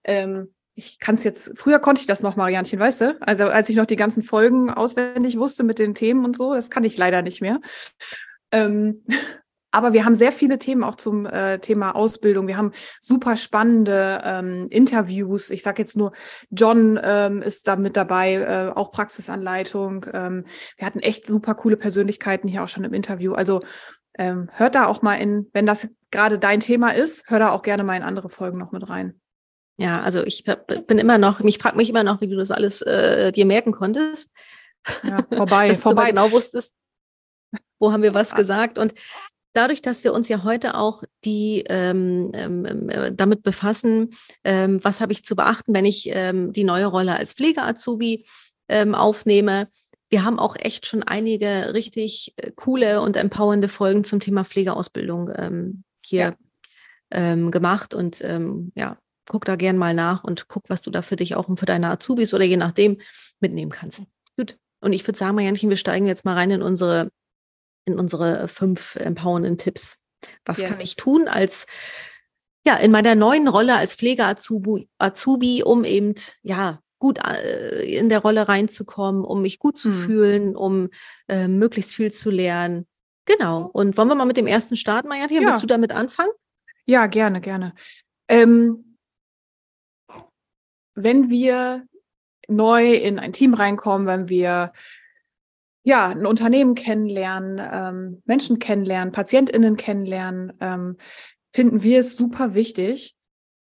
ähm, 0.03 0.53
ich 0.75 0.99
kann 0.99 1.15
es 1.15 1.23
jetzt, 1.23 1.57
früher 1.57 1.79
konnte 1.79 2.01
ich 2.01 2.07
das 2.07 2.23
noch, 2.23 2.35
Marianchen, 2.35 2.79
weißt 2.79 3.01
du? 3.01 3.17
Also 3.21 3.45
als 3.45 3.69
ich 3.69 3.75
noch 3.75 3.85
die 3.85 3.97
ganzen 3.97 4.23
Folgen 4.23 4.69
auswendig 4.69 5.37
wusste 5.37 5.63
mit 5.63 5.79
den 5.79 5.93
Themen 5.93 6.23
und 6.23 6.37
so, 6.37 6.53
das 6.53 6.69
kann 6.69 6.83
ich 6.83 6.97
leider 6.97 7.21
nicht 7.21 7.41
mehr. 7.41 7.59
Ähm, 8.51 9.03
aber 9.71 9.93
wir 9.93 10.05
haben 10.05 10.15
sehr 10.15 10.31
viele 10.31 10.59
Themen 10.59 10.83
auch 10.83 10.95
zum 10.95 11.25
äh, 11.25 11.59
Thema 11.59 11.95
Ausbildung. 11.95 12.47
Wir 12.47 12.57
haben 12.57 12.71
super 12.99 13.35
spannende 13.35 14.21
ähm, 14.23 14.67
Interviews. 14.69 15.49
Ich 15.49 15.63
sage 15.63 15.81
jetzt 15.81 15.95
nur, 15.95 16.11
John 16.49 16.99
ähm, 17.01 17.41
ist 17.41 17.67
da 17.67 17.75
mit 17.75 17.95
dabei, 17.95 18.35
äh, 18.35 18.71
auch 18.75 18.91
Praxisanleitung. 18.91 20.05
Ähm, 20.11 20.45
wir 20.77 20.85
hatten 20.87 20.99
echt 20.99 21.27
super 21.27 21.55
coole 21.55 21.77
Persönlichkeiten 21.77 22.47
hier 22.47 22.63
auch 22.63 22.69
schon 22.69 22.83
im 22.83 22.93
Interview. 22.93 23.33
Also 23.33 23.61
ähm, 24.17 24.49
hört 24.53 24.75
da 24.75 24.87
auch 24.87 25.01
mal 25.01 25.15
in, 25.15 25.49
wenn 25.53 25.65
das 25.65 25.87
gerade 26.11 26.39
dein 26.39 26.59
Thema 26.59 26.91
ist, 26.91 27.29
hör 27.29 27.39
da 27.39 27.51
auch 27.51 27.61
gerne 27.61 27.83
mal 27.83 27.95
in 27.95 28.03
andere 28.03 28.29
Folgen 28.29 28.57
noch 28.57 28.71
mit 28.71 28.89
rein. 28.89 29.19
Ja, 29.77 30.01
also 30.01 30.23
ich 30.23 30.43
bin 30.87 30.97
immer 30.97 31.17
noch, 31.17 31.39
mich 31.39 31.57
fragt 31.57 31.77
mich 31.77 31.89
immer 31.89 32.03
noch, 32.03 32.19
wie 32.19 32.27
du 32.27 32.35
das 32.35 32.51
alles 32.51 32.81
äh, 32.81 33.31
dir 33.31 33.45
merken 33.45 33.71
konntest. 33.71 34.33
Ja, 35.03 35.23
vorbei, 35.31 35.73
vorbei. 35.75 36.11
Du 36.11 36.15
genau 36.15 36.31
wusstest, 36.31 36.73
wo 37.79 37.93
haben 37.93 38.03
wir 38.03 38.13
was 38.13 38.35
gesagt. 38.35 38.77
Und 38.77 38.93
dadurch, 39.53 39.81
dass 39.81 40.03
wir 40.03 40.13
uns 40.13 40.29
ja 40.29 40.43
heute 40.43 40.75
auch 40.75 41.03
die 41.25 41.63
ähm, 41.67 42.31
ähm, 42.33 42.65
ähm, 42.65 42.89
äh, 42.89 43.11
damit 43.13 43.43
befassen, 43.43 44.11
ähm, 44.43 44.83
was 44.83 45.01
habe 45.01 45.11
ich 45.11 45.23
zu 45.25 45.35
beachten, 45.35 45.73
wenn 45.73 45.85
ich 45.85 46.09
ähm, 46.11 46.53
die 46.53 46.63
neue 46.63 46.85
Rolle 46.85 47.15
als 47.15 47.33
Pflege-Azubi 47.33 48.25
ähm, 48.67 48.95
aufnehme. 48.95 49.69
Wir 50.09 50.23
haben 50.23 50.39
auch 50.39 50.55
echt 50.57 50.85
schon 50.85 51.03
einige 51.03 51.73
richtig 51.73 52.33
äh, 52.37 52.51
coole 52.55 53.01
und 53.01 53.17
empowernde 53.17 53.69
Folgen 53.69 54.03
zum 54.03 54.19
Thema 54.19 54.43
Pflegeausbildung 54.43 55.83
hier 56.05 56.35
ja. 57.11 57.35
gemacht 57.35 57.93
und 57.93 58.23
ja, 58.75 58.97
guck 59.27 59.45
da 59.45 59.55
gern 59.55 59.77
mal 59.77 59.93
nach 59.93 60.23
und 60.23 60.47
guck, 60.47 60.69
was 60.69 60.81
du 60.81 60.89
da 60.89 61.01
für 61.01 61.15
dich 61.15 61.35
auch 61.35 61.47
und 61.47 61.59
für 61.59 61.65
deine 61.65 61.89
Azubis 61.89 62.33
oder 62.33 62.45
je 62.45 62.57
nachdem 62.57 62.99
mitnehmen 63.39 63.71
kannst. 63.71 64.03
Gut. 64.35 64.57
Und 64.81 64.93
ich 64.93 65.05
würde 65.07 65.17
sagen, 65.17 65.35
Marianchen, 65.35 65.69
wir 65.69 65.77
steigen 65.77 66.05
jetzt 66.05 66.25
mal 66.25 66.35
rein 66.35 66.51
in 66.51 66.61
unsere 66.61 67.11
in 67.93 67.99
unsere 67.99 68.47
fünf 68.47 68.95
empowernden 68.95 69.57
Tipps. 69.57 69.97
Was 70.45 70.59
yes. 70.59 70.69
kann 70.69 70.79
ich 70.81 70.95
tun 70.95 71.27
als 71.27 71.65
ja 72.65 72.75
in 72.75 72.91
meiner 72.91 73.15
neuen 73.15 73.47
Rolle 73.47 73.75
als 73.75 73.95
Pflegeazubi, 73.95 74.89
Azubi, 74.97 75.63
um 75.63 75.83
eben 75.83 76.15
ja 76.43 76.81
gut 76.99 77.19
äh, 77.25 77.83
in 77.83 78.09
der 78.09 78.19
Rolle 78.19 78.47
reinzukommen, 78.47 79.23
um 79.23 79.41
mich 79.41 79.59
gut 79.59 79.77
zu 79.77 79.89
hm. 79.89 80.01
fühlen, 80.01 80.55
um 80.55 80.89
äh, 81.27 81.47
möglichst 81.47 81.93
viel 81.93 82.11
zu 82.11 82.29
lernen. 82.29 82.85
Genau. 83.25 83.69
Und 83.71 83.97
wollen 83.97 84.09
wir 84.09 84.15
mal 84.15 84.25
mit 84.25 84.37
dem 84.37 84.47
ersten 84.47 84.75
starten, 84.75 85.07
Maja? 85.07 85.27
Hier, 85.27 85.41
ja. 85.41 85.49
willst 85.49 85.63
du 85.63 85.67
damit 85.67 85.91
anfangen? 85.91 86.31
Ja, 86.85 87.07
gerne, 87.07 87.41
gerne. 87.41 87.73
Ähm, 88.27 88.97
wenn 90.95 91.29
wir 91.29 91.85
neu 92.47 92.93
in 92.93 93.19
ein 93.19 93.31
Team 93.31 93.53
reinkommen, 93.53 94.07
wenn 94.07 94.27
wir 94.27 94.73
ja, 95.83 96.07
ein 96.07 96.25
Unternehmen 96.25 96.75
kennenlernen, 96.75 97.61
ähm, 97.71 98.21
Menschen 98.25 98.59
kennenlernen, 98.59 99.11
PatientInnen 99.11 99.77
kennenlernen, 99.77 100.53
ähm, 100.59 100.97
finden 101.53 101.83
wir 101.83 101.99
es 101.99 102.15
super 102.15 102.53
wichtig, 102.53 103.15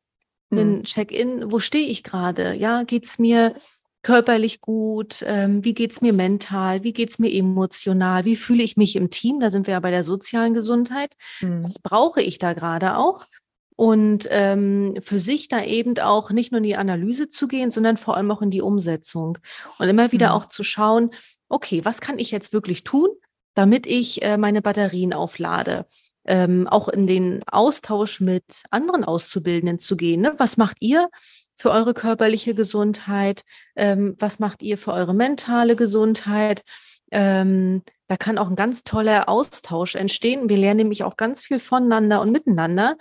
einen 0.52 0.78
hm. 0.78 0.84
Check-in, 0.84 1.52
wo 1.52 1.60
stehe 1.60 1.88
ich 1.88 2.04
gerade? 2.04 2.54
Ja, 2.54 2.84
geht's 2.84 3.20
mir 3.20 3.56
körperlich 4.02 4.62
gut? 4.62 5.24
Ähm, 5.26 5.64
wie 5.64 5.74
geht's 5.74 6.02
mir 6.02 6.14
mental? 6.14 6.84
Wie 6.84 6.94
geht's 6.94 7.20
mir 7.20 7.32
emotional? 7.34 8.26
Wie 8.26 8.36
fühle 8.36 8.64
ich 8.64 8.78
mich 8.78 8.96
im 8.96 9.10
Team? 9.10 9.40
Da 9.40 9.50
sind 9.50 9.68
wir 9.68 9.74
ja 9.74 9.80
bei 9.80 9.92
der 9.92 10.04
sozialen 10.04 10.54
Gesundheit. 10.54 11.16
Hm. 11.40 11.64
Was 11.64 11.80
brauche 11.80 12.22
ich 12.22 12.40
da 12.40 12.54
gerade 12.54 12.98
auch? 12.98 13.26
und 13.80 14.28
ähm, 14.30 14.96
für 15.02 15.22
sich 15.22 15.48
da 15.48 15.64
eben 15.64 15.98
auch 16.00 16.32
nicht 16.32 16.52
nur 16.52 16.58
in 16.58 16.66
die 16.66 16.76
Analyse 16.76 17.30
zu 17.30 17.48
gehen, 17.48 17.72
sondern 17.72 17.96
vor 17.96 18.18
allem 18.18 18.30
auch 18.30 18.42
in 18.42 18.52
die 18.52 18.62
Umsetzung 18.62 19.38
und 19.78 19.88
immer 19.88 20.12
wieder 20.12 20.32
mhm. 20.32 20.34
auch 20.34 20.46
zu 20.48 20.64
schauen, 20.64 21.12
okay, 21.48 21.86
was 21.86 22.02
kann 22.02 22.20
ich 22.20 22.30
jetzt 22.30 22.52
wirklich 22.52 22.84
tun, 22.84 23.08
damit 23.54 23.88
ich 23.88 24.22
äh, 24.22 24.36
meine 24.36 24.62
Batterien 24.62 25.14
auflade? 25.14 25.86
Ähm, 26.26 26.68
auch 26.68 26.90
in 26.90 27.08
den 27.08 27.44
Austausch 27.48 28.20
mit 28.20 28.64
anderen 28.72 29.04
Auszubildenden 29.04 29.80
zu 29.80 29.98
gehen. 29.98 30.22
Ne? 30.22 30.34
Was 30.38 30.58
macht 30.58 30.78
ihr 30.82 31.10
für 31.56 31.72
eure 31.72 31.94
körperliche 31.94 32.54
Gesundheit? 32.54 33.44
Ähm, 33.76 34.16
was 34.20 34.40
macht 34.40 34.62
ihr 34.62 34.78
für 34.78 34.94
eure 34.94 35.14
mentale 35.14 35.76
Gesundheit? 35.76 36.64
Ähm, 37.12 37.84
da 38.08 38.18
kann 38.18 38.38
auch 38.38 38.50
ein 38.50 38.56
ganz 38.56 38.84
toller 38.84 39.30
Austausch 39.30 39.96
entstehen. 39.96 40.50
Wir 40.50 40.58
lernen 40.58 40.78
nämlich 40.78 41.04
auch 41.04 41.18
ganz 41.18 41.42
viel 41.42 41.60
voneinander 41.60 42.22
und 42.22 42.32
miteinander 42.32 42.98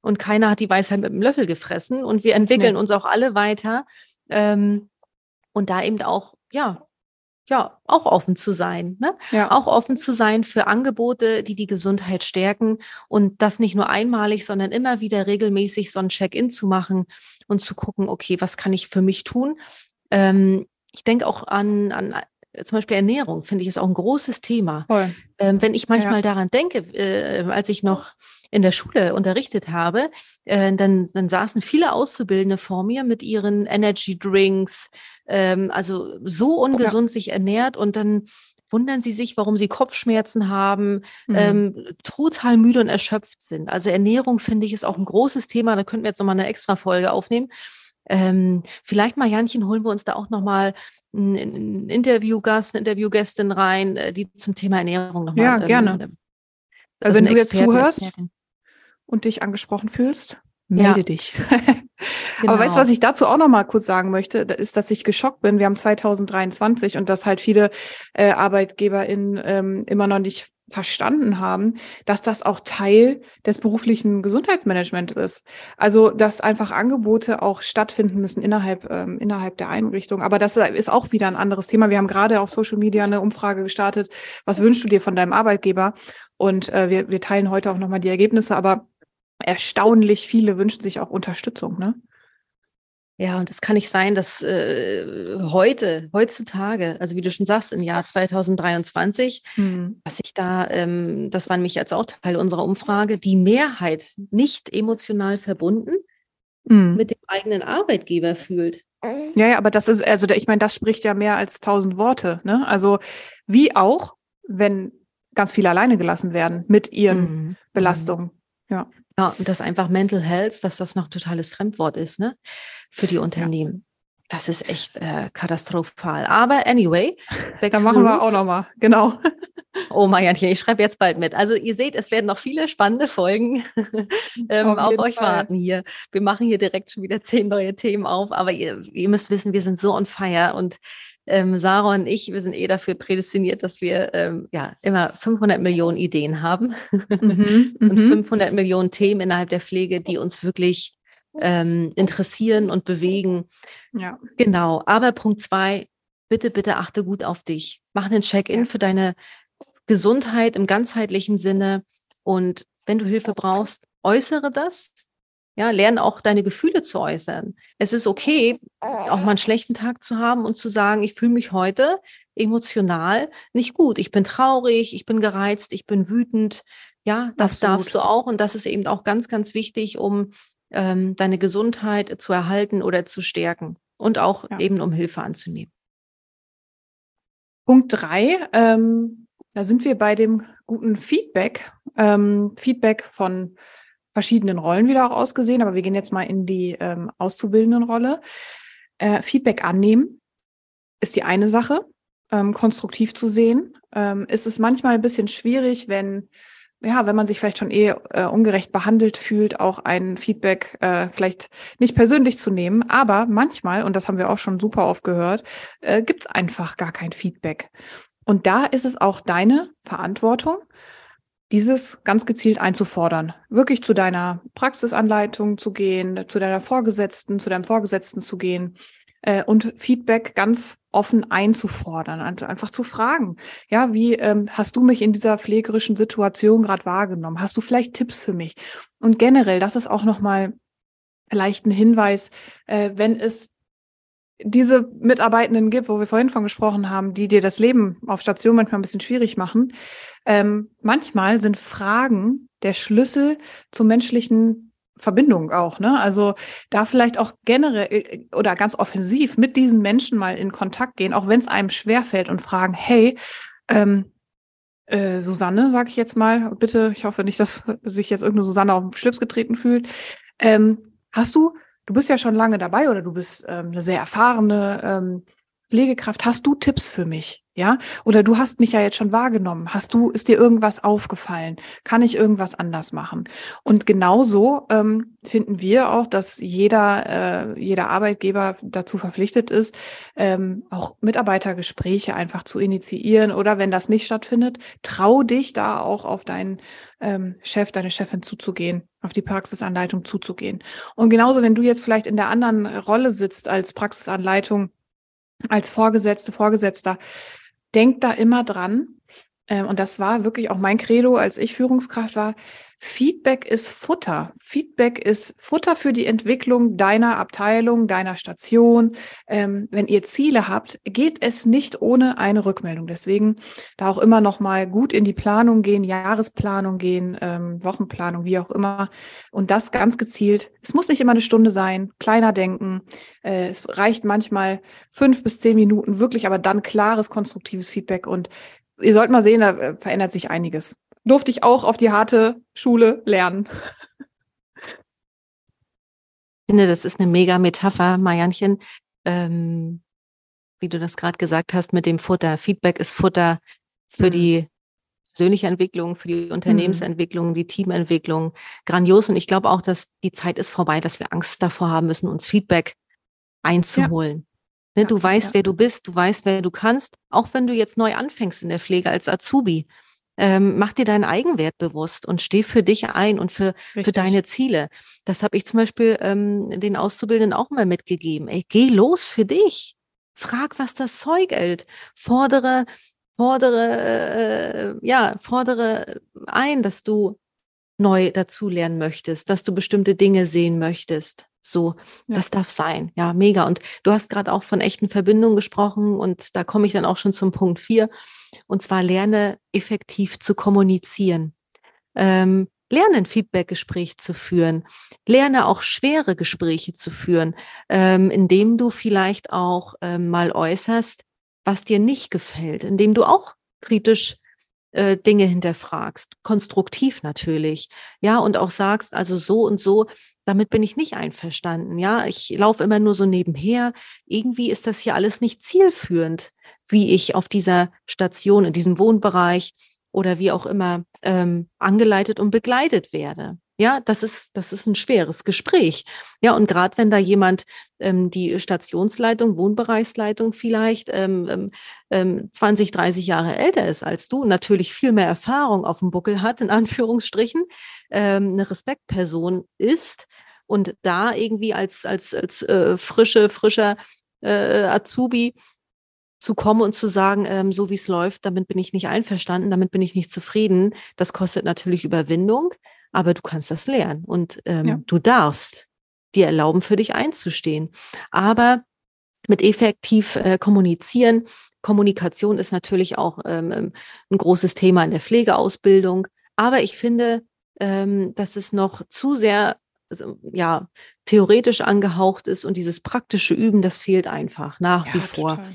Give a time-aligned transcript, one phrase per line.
[0.00, 2.80] und keiner hat die Weisheit mit dem Löffel gefressen und wir entwickeln nee.
[2.80, 3.86] uns auch alle weiter
[4.28, 4.90] ähm,
[5.52, 6.86] und da eben auch, ja,
[7.48, 9.16] ja, auch offen zu sein, ne?
[9.32, 9.50] Ja.
[9.50, 14.46] Auch offen zu sein für Angebote, die die Gesundheit stärken und das nicht nur einmalig,
[14.46, 17.06] sondern immer wieder regelmäßig so ein Check-in zu machen
[17.48, 19.58] und zu gucken, okay, was kann ich für mich tun?
[20.10, 22.14] Ähm, ich denke auch an, an
[22.52, 24.86] äh, zum Beispiel Ernährung, finde ich, ist auch ein großes Thema.
[25.38, 26.22] Ähm, wenn ich manchmal ja.
[26.22, 28.12] daran denke, äh, als ich noch
[28.50, 30.10] in der Schule unterrichtet habe,
[30.44, 34.90] äh, dann, dann saßen viele Auszubildende vor mir mit ihren Energy Drinks,
[35.30, 37.12] ähm, also so ungesund ja.
[37.12, 38.26] sich ernährt und dann
[38.70, 41.34] wundern sie sich, warum sie Kopfschmerzen haben, mhm.
[41.34, 43.68] ähm, total müde und erschöpft sind.
[43.68, 45.74] Also Ernährung finde ich ist auch ein großes Thema.
[45.74, 47.48] Da könnten wir jetzt nochmal eine extra Folge aufnehmen.
[48.08, 50.74] Ähm, vielleicht, Marianchen, holen wir uns da auch nochmal
[51.12, 55.44] einen, einen Interviewgast, eine Interviewgästin rein, äh, die zum Thema Ernährung nochmal.
[55.44, 55.98] Ja, gerne.
[56.00, 56.16] Ähm,
[57.00, 58.30] also wenn du jetzt zuhörst, Expertin
[59.06, 60.38] und dich angesprochen fühlst,
[60.68, 61.04] melde ja.
[61.04, 61.34] dich.
[62.40, 62.52] genau.
[62.52, 62.82] Aber weißt du, genau.
[62.82, 65.58] was ich dazu auch noch mal kurz sagen möchte, ist, dass ich geschockt bin.
[65.58, 67.70] Wir haben 2023 und dass halt viele
[68.14, 71.74] äh, ArbeitgeberInnen ähm, immer noch nicht verstanden haben,
[72.06, 75.46] dass das auch Teil des beruflichen Gesundheitsmanagements ist.
[75.76, 80.22] Also, dass einfach Angebote auch stattfinden müssen innerhalb, ähm, innerhalb der Einrichtung.
[80.22, 81.90] Aber das ist auch wieder ein anderes Thema.
[81.90, 84.08] Wir haben gerade auf Social Media eine Umfrage gestartet.
[84.44, 85.94] Was wünschst du dir von deinem Arbeitgeber?
[86.36, 88.56] Und äh, wir, wir teilen heute auch nochmal die Ergebnisse.
[88.56, 88.86] Aber
[89.38, 91.94] erstaunlich viele wünschen sich auch Unterstützung, ne?
[93.20, 97.70] Ja, und es kann nicht sein, dass äh, heute, heutzutage, also wie du schon sagst,
[97.70, 100.00] im Jahr 2023, hm.
[100.04, 104.72] dass sich da, ähm, das war nämlich jetzt auch Teil unserer Umfrage, die Mehrheit nicht
[104.72, 105.96] emotional verbunden
[106.66, 106.96] hm.
[106.96, 108.84] mit dem eigenen Arbeitgeber fühlt.
[109.34, 112.40] Ja, ja, aber das ist, also ich meine, das spricht ja mehr als tausend Worte.
[112.44, 112.66] Ne?
[112.66, 113.00] Also
[113.46, 114.14] wie auch,
[114.48, 114.92] wenn
[115.34, 117.56] ganz viele alleine gelassen werden mit ihren hm.
[117.74, 118.30] Belastungen.
[118.70, 118.88] Ja.
[119.20, 122.36] Ja, und das einfach Mental Health, dass das noch totales Fremdwort ist, ne?
[122.90, 123.84] Für die Unternehmen.
[123.84, 124.28] Ja.
[124.30, 126.24] Das ist echt äh, katastrophal.
[126.24, 127.18] Aber anyway,
[127.60, 129.18] da machen wir auch nochmal, genau.
[129.90, 131.32] Oh Marianchen, ich schreibe jetzt bald mit.
[131.32, 133.62] Also ihr seht, es werden noch viele spannende Folgen
[134.48, 135.36] ähm, auf, auf euch Fall.
[135.36, 135.84] warten hier.
[136.10, 139.52] Wir machen hier direkt schon wieder zehn neue Themen auf, aber ihr, ihr müsst wissen,
[139.52, 140.78] wir sind so on fire und
[141.26, 145.60] ähm, Sarah und ich, wir sind eh dafür prädestiniert, dass wir ähm, ja immer 500
[145.60, 146.74] Millionen Ideen haben
[147.08, 148.56] mhm, und 500 mhm.
[148.56, 150.94] Millionen Themen innerhalb der Pflege, die uns wirklich
[151.38, 153.48] ähm, interessieren und bewegen.
[153.92, 154.18] Ja.
[154.36, 154.82] Genau.
[154.86, 155.88] Aber Punkt zwei,
[156.28, 157.80] bitte, bitte achte gut auf dich.
[157.92, 159.14] Mach einen Check-in für deine
[159.86, 161.84] Gesundheit im ganzheitlichen Sinne.
[162.22, 164.94] Und wenn du Hilfe brauchst, äußere das.
[165.60, 167.54] Ja, lerne auch deine Gefühle zu äußern.
[167.76, 171.32] Es ist okay, auch mal einen schlechten Tag zu haben und zu sagen, ich fühle
[171.32, 171.98] mich heute
[172.34, 173.98] emotional nicht gut.
[173.98, 176.64] Ich bin traurig, ich bin gereizt, ich bin wütend.
[177.04, 177.76] Ja, das Absolut.
[177.76, 178.24] darfst du auch.
[178.24, 180.30] Und das ist eben auch ganz, ganz wichtig, um
[180.70, 184.60] ähm, deine Gesundheit zu erhalten oder zu stärken und auch ja.
[184.60, 185.70] eben um Hilfe anzunehmen.
[187.66, 191.70] Punkt drei, ähm, da sind wir bei dem guten Feedback.
[191.98, 193.58] Ähm, Feedback von
[194.12, 198.20] verschiedenen Rollen wieder auch ausgesehen, aber wir gehen jetzt mal in die ähm, auszubildenden Rolle.
[198.98, 200.20] Äh, Feedback annehmen
[201.00, 201.86] ist die eine Sache,
[202.30, 203.76] ähm, konstruktiv zu sehen.
[203.94, 206.28] Ähm, ist es manchmal ein bisschen schwierig, wenn
[206.82, 211.08] ja, wenn man sich vielleicht schon eh äh, ungerecht behandelt fühlt, auch ein Feedback äh,
[211.12, 212.88] vielleicht nicht persönlich zu nehmen.
[212.88, 215.44] Aber manchmal, und das haben wir auch schon super oft gehört,
[215.82, 217.70] äh, gibt es einfach gar kein Feedback.
[218.24, 220.56] Und da ist es auch deine Verantwortung,
[221.52, 223.34] dieses ganz gezielt einzufordern.
[223.48, 228.76] Wirklich zu deiner Praxisanleitung zu gehen, zu deiner Vorgesetzten, zu deinem Vorgesetzten zu gehen
[229.22, 233.36] äh, und Feedback ganz offen einzufordern, einfach zu fragen.
[233.68, 237.40] Ja, wie ähm, hast du mich in dieser pflegerischen Situation gerade wahrgenommen?
[237.40, 238.54] Hast du vielleicht Tipps für mich?
[238.98, 240.52] Und generell, das ist auch nochmal
[241.28, 242.30] vielleicht ein Hinweis,
[242.66, 243.54] äh, wenn es
[244.42, 248.56] diese Mitarbeitenden gibt, wo wir vorhin von gesprochen haben, die dir das Leben auf Station
[248.56, 249.72] manchmal ein bisschen schwierig machen.
[250.26, 253.38] Ähm, manchmal sind Fragen der Schlüssel
[253.70, 255.98] zum menschlichen Verbindung auch, ne?
[255.98, 256.34] Also
[256.68, 261.14] da vielleicht auch generell äh, oder ganz offensiv mit diesen Menschen mal in Kontakt gehen,
[261.14, 263.18] auch wenn es einem schwerfällt und fragen, hey,
[263.68, 264.12] ähm,
[264.86, 268.74] äh, Susanne, sag ich jetzt mal, bitte, ich hoffe nicht, dass sich jetzt irgendeine Susanne
[268.74, 269.88] auf den Schlips getreten fühlt.
[270.38, 271.54] Ähm, hast du,
[271.90, 275.24] du bist ja schon lange dabei oder du bist ähm, eine sehr erfahrene ähm,
[275.70, 277.44] Pflegekraft, hast du Tipps für mich?
[277.54, 279.74] Ja, oder du hast mich ja jetzt schon wahrgenommen.
[279.74, 281.56] Hast du, ist dir irgendwas aufgefallen?
[281.84, 283.28] Kann ich irgendwas anders machen?
[283.64, 289.76] Und genauso ähm, finden wir auch, dass jeder, äh, jeder Arbeitgeber dazu verpflichtet ist,
[290.16, 293.30] ähm, auch Mitarbeitergespräche einfach zu initiieren.
[293.32, 296.62] Oder wenn das nicht stattfindet, trau dich da auch auf deinen
[297.00, 300.62] ähm, Chef, deine Chefin zuzugehen, auf die Praxisanleitung zuzugehen.
[300.94, 304.70] Und genauso, wenn du jetzt vielleicht in der anderen Rolle sitzt als Praxisanleitung,
[305.48, 306.98] als Vorgesetzte, Vorgesetzter,
[307.74, 308.88] denk da immer dran.
[309.48, 312.34] Ähm, und das war wirklich auch mein Credo, als ich Führungskraft war.
[312.82, 314.32] Feedback ist Futter.
[314.40, 318.96] Feedback ist Futter für die Entwicklung deiner Abteilung, deiner Station.
[319.28, 322.86] Ähm, wenn ihr Ziele habt, geht es nicht ohne eine Rückmeldung.
[322.86, 323.36] Deswegen
[323.76, 328.38] da auch immer noch mal gut in die Planung gehen, Jahresplanung gehen, ähm, Wochenplanung, wie
[328.38, 328.88] auch immer.
[329.30, 330.50] Und das ganz gezielt.
[330.62, 331.90] Es muss nicht immer eine Stunde sein.
[331.98, 332.80] Kleiner denken.
[333.22, 338.06] Äh, es reicht manchmal fünf bis zehn Minuten wirklich, aber dann klares, konstruktives Feedback.
[338.06, 338.30] Und
[338.80, 340.76] ihr sollt mal sehen, da äh, verändert sich einiges
[341.10, 343.48] durfte ich auch auf die harte Schule lernen.
[346.46, 348.58] Ich finde, das ist eine mega Metapher, Marianchen.
[349.04, 349.82] Ähm,
[350.60, 352.38] wie du das gerade gesagt hast, mit dem Futter.
[352.38, 353.40] Feedback ist Futter
[353.88, 354.10] für mhm.
[354.10, 354.46] die
[355.06, 357.34] persönliche Entwicklung, für die Unternehmensentwicklung, mhm.
[357.34, 358.32] die Teamentwicklung.
[358.64, 359.08] Grandios.
[359.08, 362.08] Und ich glaube auch, dass die Zeit ist vorbei, dass wir Angst davor haben müssen,
[362.08, 362.74] uns Feedback
[363.42, 364.26] einzuholen.
[364.76, 364.82] Ja.
[364.82, 365.34] Ne, du weißt, ja.
[365.34, 368.48] wer du bist, du weißt, wer du kannst, auch wenn du jetzt neu anfängst in
[368.48, 369.66] der Pflege als Azubi
[370.20, 374.22] ähm, mach dir deinen Eigenwert bewusst und steh für dich ein und für, für deine
[374.22, 374.68] Ziele.
[375.06, 378.28] Das habe ich zum Beispiel ähm, den Auszubildenden auch mal mitgegeben.
[378.28, 379.76] Ey, geh los für dich.
[380.14, 381.64] Frag, was das Zeug hält.
[381.94, 382.66] Fordere,
[383.16, 387.18] fordere, äh, ja, fordere ein, dass du
[387.80, 391.26] neu dazulernen möchtest, dass du bestimmte Dinge sehen möchtest.
[391.42, 391.74] So,
[392.06, 392.16] ja.
[392.16, 392.92] das darf sein.
[392.94, 393.46] Ja, mega.
[393.46, 396.98] Und du hast gerade auch von echten Verbindungen gesprochen und da komme ich dann auch
[396.98, 397.88] schon zum Punkt vier.
[398.46, 401.34] Und zwar lerne effektiv zu kommunizieren.
[401.96, 404.64] Ähm, lerne ein Feedbackgespräch zu führen.
[405.06, 407.34] Lerne auch schwere Gespräche zu führen,
[407.68, 411.02] ähm, indem du vielleicht auch ähm, mal äußerst,
[411.44, 414.16] was dir nicht gefällt, indem du auch kritisch
[414.72, 417.68] äh, Dinge hinterfragst, konstruktiv natürlich,
[418.00, 419.86] ja, und auch sagst, also so und so,
[420.24, 423.72] damit bin ich nicht einverstanden, ja, ich laufe immer nur so nebenher,
[424.06, 426.30] irgendwie ist das hier alles nicht zielführend,
[426.68, 429.54] wie ich auf dieser Station, in diesem Wohnbereich
[429.92, 433.38] oder wie auch immer ähm, angeleitet und begleitet werde.
[433.60, 435.84] Ja, das ist, das ist ein schweres Gespräch.
[436.22, 437.44] Ja, und gerade wenn da jemand
[437.78, 441.50] ähm, die Stationsleitung, Wohnbereichsleitung vielleicht ähm,
[441.90, 445.90] ähm, 20, ähm, 30 Jahre älter ist als du, natürlich viel mehr Erfahrung auf dem
[445.90, 447.44] Buckel hat, in Anführungsstrichen,
[447.90, 450.06] ähm, eine Respektperson ist
[450.46, 453.76] und da irgendwie als, als, als äh, frische, frischer
[454.22, 455.34] äh, Azubi
[456.18, 459.50] zu kommen und zu sagen, ähm, so wie es läuft, damit bin ich nicht einverstanden,
[459.50, 460.74] damit bin ich nicht zufrieden.
[460.96, 462.54] Das kostet natürlich Überwindung
[462.92, 464.80] aber du kannst das lernen und ähm, ja.
[464.86, 465.68] du darfst
[466.14, 467.70] dir erlauben, für dich einzustehen.
[468.10, 468.64] Aber
[469.28, 471.24] mit effektiv äh, kommunizieren.
[471.62, 473.72] Kommunikation ist natürlich auch ähm, ähm,
[474.10, 476.06] ein großes Thema in der Pflegeausbildung.
[476.36, 477.22] Aber ich finde,
[477.60, 479.56] ähm, dass es noch zu sehr
[479.90, 480.68] also, ja,
[481.04, 485.30] theoretisch angehaucht ist und dieses praktische Üben, das fehlt einfach nach ja, wie vor.
[485.30, 485.52] Total.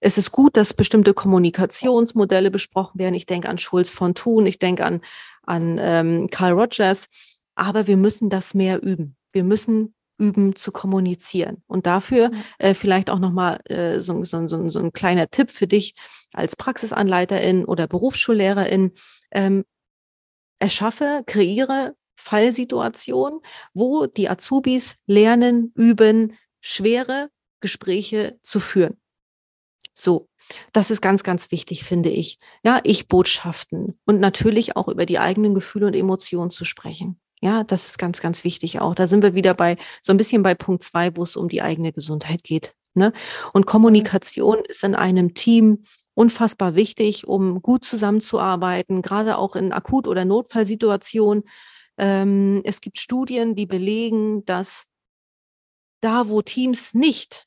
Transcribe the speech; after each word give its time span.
Es 0.00 0.18
ist 0.18 0.32
gut, 0.32 0.56
dass 0.56 0.74
bestimmte 0.74 1.14
Kommunikationsmodelle 1.14 2.50
besprochen 2.50 2.98
werden. 2.98 3.14
Ich 3.14 3.26
denke 3.26 3.48
an 3.48 3.58
Schulz 3.58 3.90
von 3.90 4.14
Thun, 4.14 4.46
ich 4.46 4.58
denke 4.58 4.84
an 4.84 5.02
an 5.46 5.78
ähm, 5.80 6.28
Carl 6.30 6.52
Rogers. 6.52 7.06
Aber 7.54 7.86
wir 7.86 7.96
müssen 7.96 8.28
das 8.28 8.54
mehr 8.54 8.82
üben. 8.82 9.16
Wir 9.32 9.44
müssen 9.44 9.94
üben 10.18 10.56
zu 10.56 10.72
kommunizieren. 10.72 11.62
Und 11.66 11.86
dafür 11.86 12.30
äh, 12.58 12.74
vielleicht 12.74 13.10
auch 13.10 13.18
nochmal 13.18 13.60
äh, 13.64 14.00
so, 14.00 14.24
so, 14.24 14.46
so, 14.46 14.68
so 14.68 14.78
ein 14.78 14.92
kleiner 14.92 15.28
Tipp 15.30 15.50
für 15.50 15.66
dich 15.66 15.94
als 16.32 16.56
Praxisanleiterin 16.56 17.64
oder 17.64 17.86
Berufsschullehrerin. 17.86 18.92
Ähm, 19.30 19.64
erschaffe, 20.58 21.22
kreiere 21.26 21.94
Fallsituationen, 22.16 23.40
wo 23.74 24.06
die 24.06 24.28
Azubis 24.28 24.96
lernen, 25.06 25.72
üben, 25.74 26.36
schwere 26.60 27.30
Gespräche 27.60 28.38
zu 28.42 28.60
führen. 28.60 28.98
So, 29.94 30.28
das 30.72 30.90
ist 30.90 31.00
ganz, 31.00 31.22
ganz 31.22 31.50
wichtig, 31.50 31.84
finde 31.84 32.10
ich. 32.10 32.38
Ja, 32.64 32.80
Ich-Botschaften 32.84 33.98
und 34.04 34.20
natürlich 34.20 34.76
auch 34.76 34.88
über 34.88 35.06
die 35.06 35.18
eigenen 35.18 35.54
Gefühle 35.54 35.86
und 35.86 35.94
Emotionen 35.94 36.50
zu 36.50 36.64
sprechen. 36.64 37.20
Ja, 37.40 37.64
das 37.64 37.86
ist 37.86 37.98
ganz, 37.98 38.20
ganz 38.20 38.44
wichtig 38.44 38.80
auch. 38.80 38.94
Da 38.94 39.06
sind 39.06 39.22
wir 39.22 39.34
wieder 39.34 39.54
bei 39.54 39.76
so 40.02 40.12
ein 40.12 40.16
bisschen 40.16 40.42
bei 40.42 40.54
Punkt 40.54 40.82
zwei, 40.82 41.14
wo 41.16 41.22
es 41.22 41.36
um 41.36 41.48
die 41.48 41.62
eigene 41.62 41.92
Gesundheit 41.92 42.42
geht. 42.42 42.74
Ne? 42.94 43.12
Und 43.52 43.66
Kommunikation 43.66 44.58
ist 44.64 44.82
in 44.84 44.94
einem 44.94 45.34
Team 45.34 45.84
unfassbar 46.14 46.74
wichtig, 46.74 47.28
um 47.28 47.60
gut 47.60 47.84
zusammenzuarbeiten, 47.84 49.02
gerade 49.02 49.36
auch 49.36 49.54
in 49.54 49.72
Akut- 49.72 50.08
oder 50.08 50.24
Notfallsituationen. 50.24 51.44
Ähm, 51.98 52.62
es 52.64 52.80
gibt 52.80 52.98
Studien, 52.98 53.54
die 53.54 53.66
belegen, 53.66 54.44
dass 54.46 54.84
da, 56.00 56.28
wo 56.30 56.40
Teams 56.40 56.94
nicht 56.94 57.46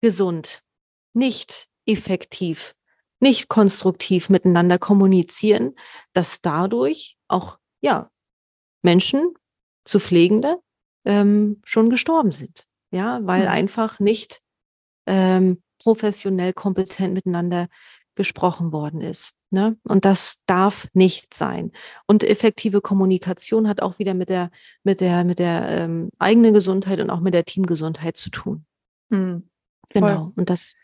gesund, 0.00 0.62
nicht 1.12 1.68
effektiv, 1.86 2.74
nicht 3.20 3.48
konstruktiv 3.48 4.28
miteinander 4.28 4.78
kommunizieren, 4.78 5.74
dass 6.12 6.40
dadurch 6.40 7.16
auch 7.28 7.58
ja 7.80 8.10
Menschen 8.82 9.34
zu 9.84 10.00
Pflegende 10.00 10.58
ähm, 11.04 11.60
schon 11.64 11.90
gestorben 11.90 12.32
sind, 12.32 12.66
ja, 12.90 13.20
weil 13.22 13.42
mhm. 13.42 13.48
einfach 13.48 14.00
nicht 14.00 14.40
ähm, 15.06 15.62
professionell 15.78 16.52
kompetent 16.52 17.14
miteinander 17.14 17.68
gesprochen 18.16 18.72
worden 18.72 19.00
ist. 19.00 19.34
Ne? 19.50 19.78
Und 19.84 20.04
das 20.04 20.42
darf 20.46 20.88
nicht 20.92 21.34
sein. 21.34 21.70
Und 22.06 22.24
effektive 22.24 22.80
Kommunikation 22.80 23.68
hat 23.68 23.80
auch 23.80 23.98
wieder 23.98 24.14
mit 24.14 24.28
der, 24.28 24.50
mit 24.82 25.00
der, 25.00 25.22
mit 25.22 25.38
der 25.38 25.68
ähm, 25.68 26.10
eigenen 26.18 26.52
Gesundheit 26.52 26.98
und 26.98 27.10
auch 27.10 27.20
mit 27.20 27.34
der 27.34 27.44
Teamgesundheit 27.44 28.16
zu 28.16 28.30
tun. 28.30 28.66
Mhm. 29.10 29.48
Genau. 29.90 30.32
Und 30.34 30.50
das, 30.50 30.74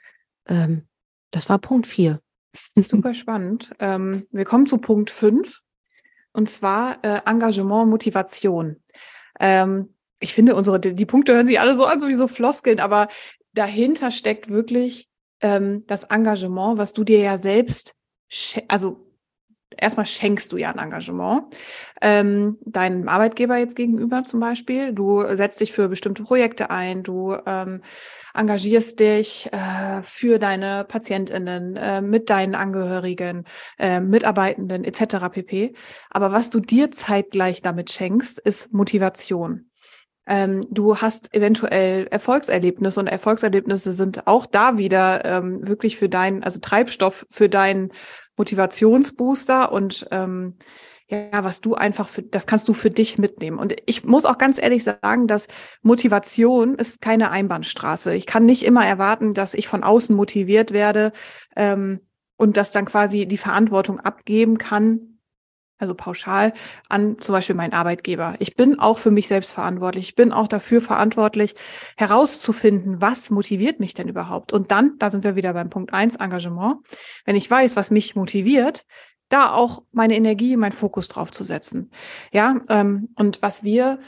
ähm, 0.47 0.87
das 1.33 1.49
war 1.49 1.59
Punkt 1.59 1.89
vier. 1.89 2.21
Super 2.77 3.15
spannend. 3.15 3.73
Ähm, 3.81 4.27
wir 4.31 4.45
kommen 4.45 4.67
zu 4.67 4.79
Punkt 4.79 5.11
fünf 5.11 5.63
und 6.33 6.49
zwar 6.49 7.03
äh, 7.05 7.21
Engagement, 7.27 7.91
Motivation. 7.91 8.77
Ähm, 9.41 9.95
ich 10.21 10.35
finde, 10.35 10.55
unsere, 10.55 10.79
die 10.79 11.07
Punkte 11.07 11.35
hören 11.35 11.47
sich 11.47 11.59
alle 11.59 11.75
so 11.75 11.85
an, 11.85 11.99
sowieso 11.99 12.29
Floskeln, 12.29 12.79
aber 12.79 13.09
dahinter 13.55 14.11
steckt 14.11 14.49
wirklich 14.49 15.09
ähm, 15.41 15.85
das 15.87 16.05
Engagement, 16.05 16.79
was 16.79 16.93
du 16.93 17.03
dir 17.03 17.19
ja 17.19 17.39
selbst, 17.39 17.95
also 18.69 19.13
erstmal 19.77 20.07
schenkst 20.07 20.53
du 20.53 20.57
ja 20.57 20.71
ein 20.71 20.79
Engagement 20.79 21.55
ähm, 22.01 22.59
deinem 22.65 23.09
Arbeitgeber 23.09 23.57
jetzt 23.57 23.75
gegenüber 23.75 24.23
zum 24.23 24.41
Beispiel. 24.41 24.93
Du 24.93 25.25
setzt 25.35 25.61
dich 25.61 25.73
für 25.73 25.89
bestimmte 25.89 26.23
Projekte 26.23 26.71
ein, 26.71 27.03
du 27.03 27.37
ähm, 27.47 27.83
engagierst 28.35 29.01
dich 29.01 29.53
äh, 29.53 30.03
für 30.03 30.39
deine 30.39 30.85
PatientInnen, 30.85 31.77
äh, 31.77 32.01
mit 32.01 32.31
deinen 32.31 32.55
Angehörigen, 32.55 33.45
äh, 33.79 34.01
Mitarbeitenden 34.01 34.85
etc. 34.85 35.29
pp. 35.31 35.75
Aber 36.11 36.33
was 36.33 36.51
du 36.51 36.61
dir 36.61 36.91
zeitgleich 36.91 37.63
damit 37.63 37.93
schenkst, 37.93 38.39
ist 38.39 38.73
Motivation. 38.73 39.71
Ähm, 40.27 40.67
du 40.71 40.97
hast 40.97 41.35
eventuell 41.35 42.07
Erfolgserlebnisse 42.07 43.01
und 43.01 43.09
Erfolgserlebnisse 43.09 43.91
sind 43.91 44.27
auch 44.27 44.47
da 44.47 44.79
wieder 44.79 45.25
ähm, 45.25 45.67
wirklich 45.67 45.97
für 45.97 46.09
deinen, 46.09 46.45
also 46.45 46.61
Treibstoff 46.61 47.27
für 47.29 47.49
deinen 47.49 47.93
Motivationsbooster 48.37 49.73
und 49.73 50.07
ähm, 50.11 50.57
ja, 51.13 51.45
was 51.45 51.61
du 51.61 51.75
einfach 51.75 52.09
für, 52.09 52.23
das 52.23 52.47
kannst 52.47 52.67
du 52.69 52.73
für 52.73 52.91
dich 52.91 53.19
mitnehmen. 53.19 53.59
Und 53.59 53.77
ich 53.87 54.05
muss 54.05 54.25
auch 54.25 54.39
ganz 54.39 54.61
ehrlich 54.61 54.83
sagen, 54.83 55.27
dass 55.27 55.47
Motivation 55.83 56.77
ist 56.77 57.03
keine 57.03 57.31
Einbahnstraße. 57.31 58.15
Ich 58.15 58.27
kann 58.27 58.47
nicht 58.47 58.65
immer 58.65 58.87
erwarten, 58.87 59.35
dass 59.35 59.55
ich 59.55 59.69
von 59.69 59.85
außen 59.85 60.17
motiviert 60.17 60.73
werde 60.73 61.13
ähm, 61.55 62.01
und 62.37 62.57
das 62.57 62.73
dann 62.73 62.87
quasi 62.87 63.27
die 63.27 63.37
Verantwortung 63.37 64.01
abgeben 64.01 64.57
kann, 64.57 65.13
also 65.83 65.95
pauschal 65.95 66.55
an 66.89 67.19
zum 67.19 67.35
Beispiel 67.35 67.57
meinen 67.57 67.75
Arbeitgeber. 67.75 68.37
Ich 68.39 68.55
bin 68.55 68.79
auch 68.79 68.99
für 68.99 69.11
mich 69.11 69.29
selbst 69.29 69.53
verantwortlich. 69.53 70.11
Ich 70.11 70.15
bin 70.15 70.33
auch 70.33 70.47
dafür 70.47 70.81
verantwortlich, 70.81 71.57
herauszufinden, 71.97 73.03
was 73.03 73.31
motiviert 73.31 73.81
mich 73.81 73.93
denn 73.93 74.09
überhaupt. 74.09 74.53
Und 74.53 74.71
dann, 74.71 74.97
da 74.99 75.11
sind 75.11 75.25
wir 75.25 75.37
wieder 75.37 75.53
beim 75.53 75.71
Punkt 75.71 75.93
eins 75.93 76.17
Engagement. 76.17 76.77
Wenn 77.25 77.37
ich 77.37 77.51
weiß, 77.51 77.77
was 77.77 77.91
mich 77.91 78.15
motiviert, 78.15 78.87
da 79.33 79.53
auch 79.53 79.83
meine 79.93 80.17
Energie, 80.17 80.57
mein 80.57 80.73
Fokus 80.73 81.09
drauf 81.09 81.31
zu 81.31 81.45
setzen. 81.45 81.91
Ja, 82.33 82.61
ähm, 82.69 83.09
und 83.17 83.41
was 83.43 83.65
wir, 83.65 83.99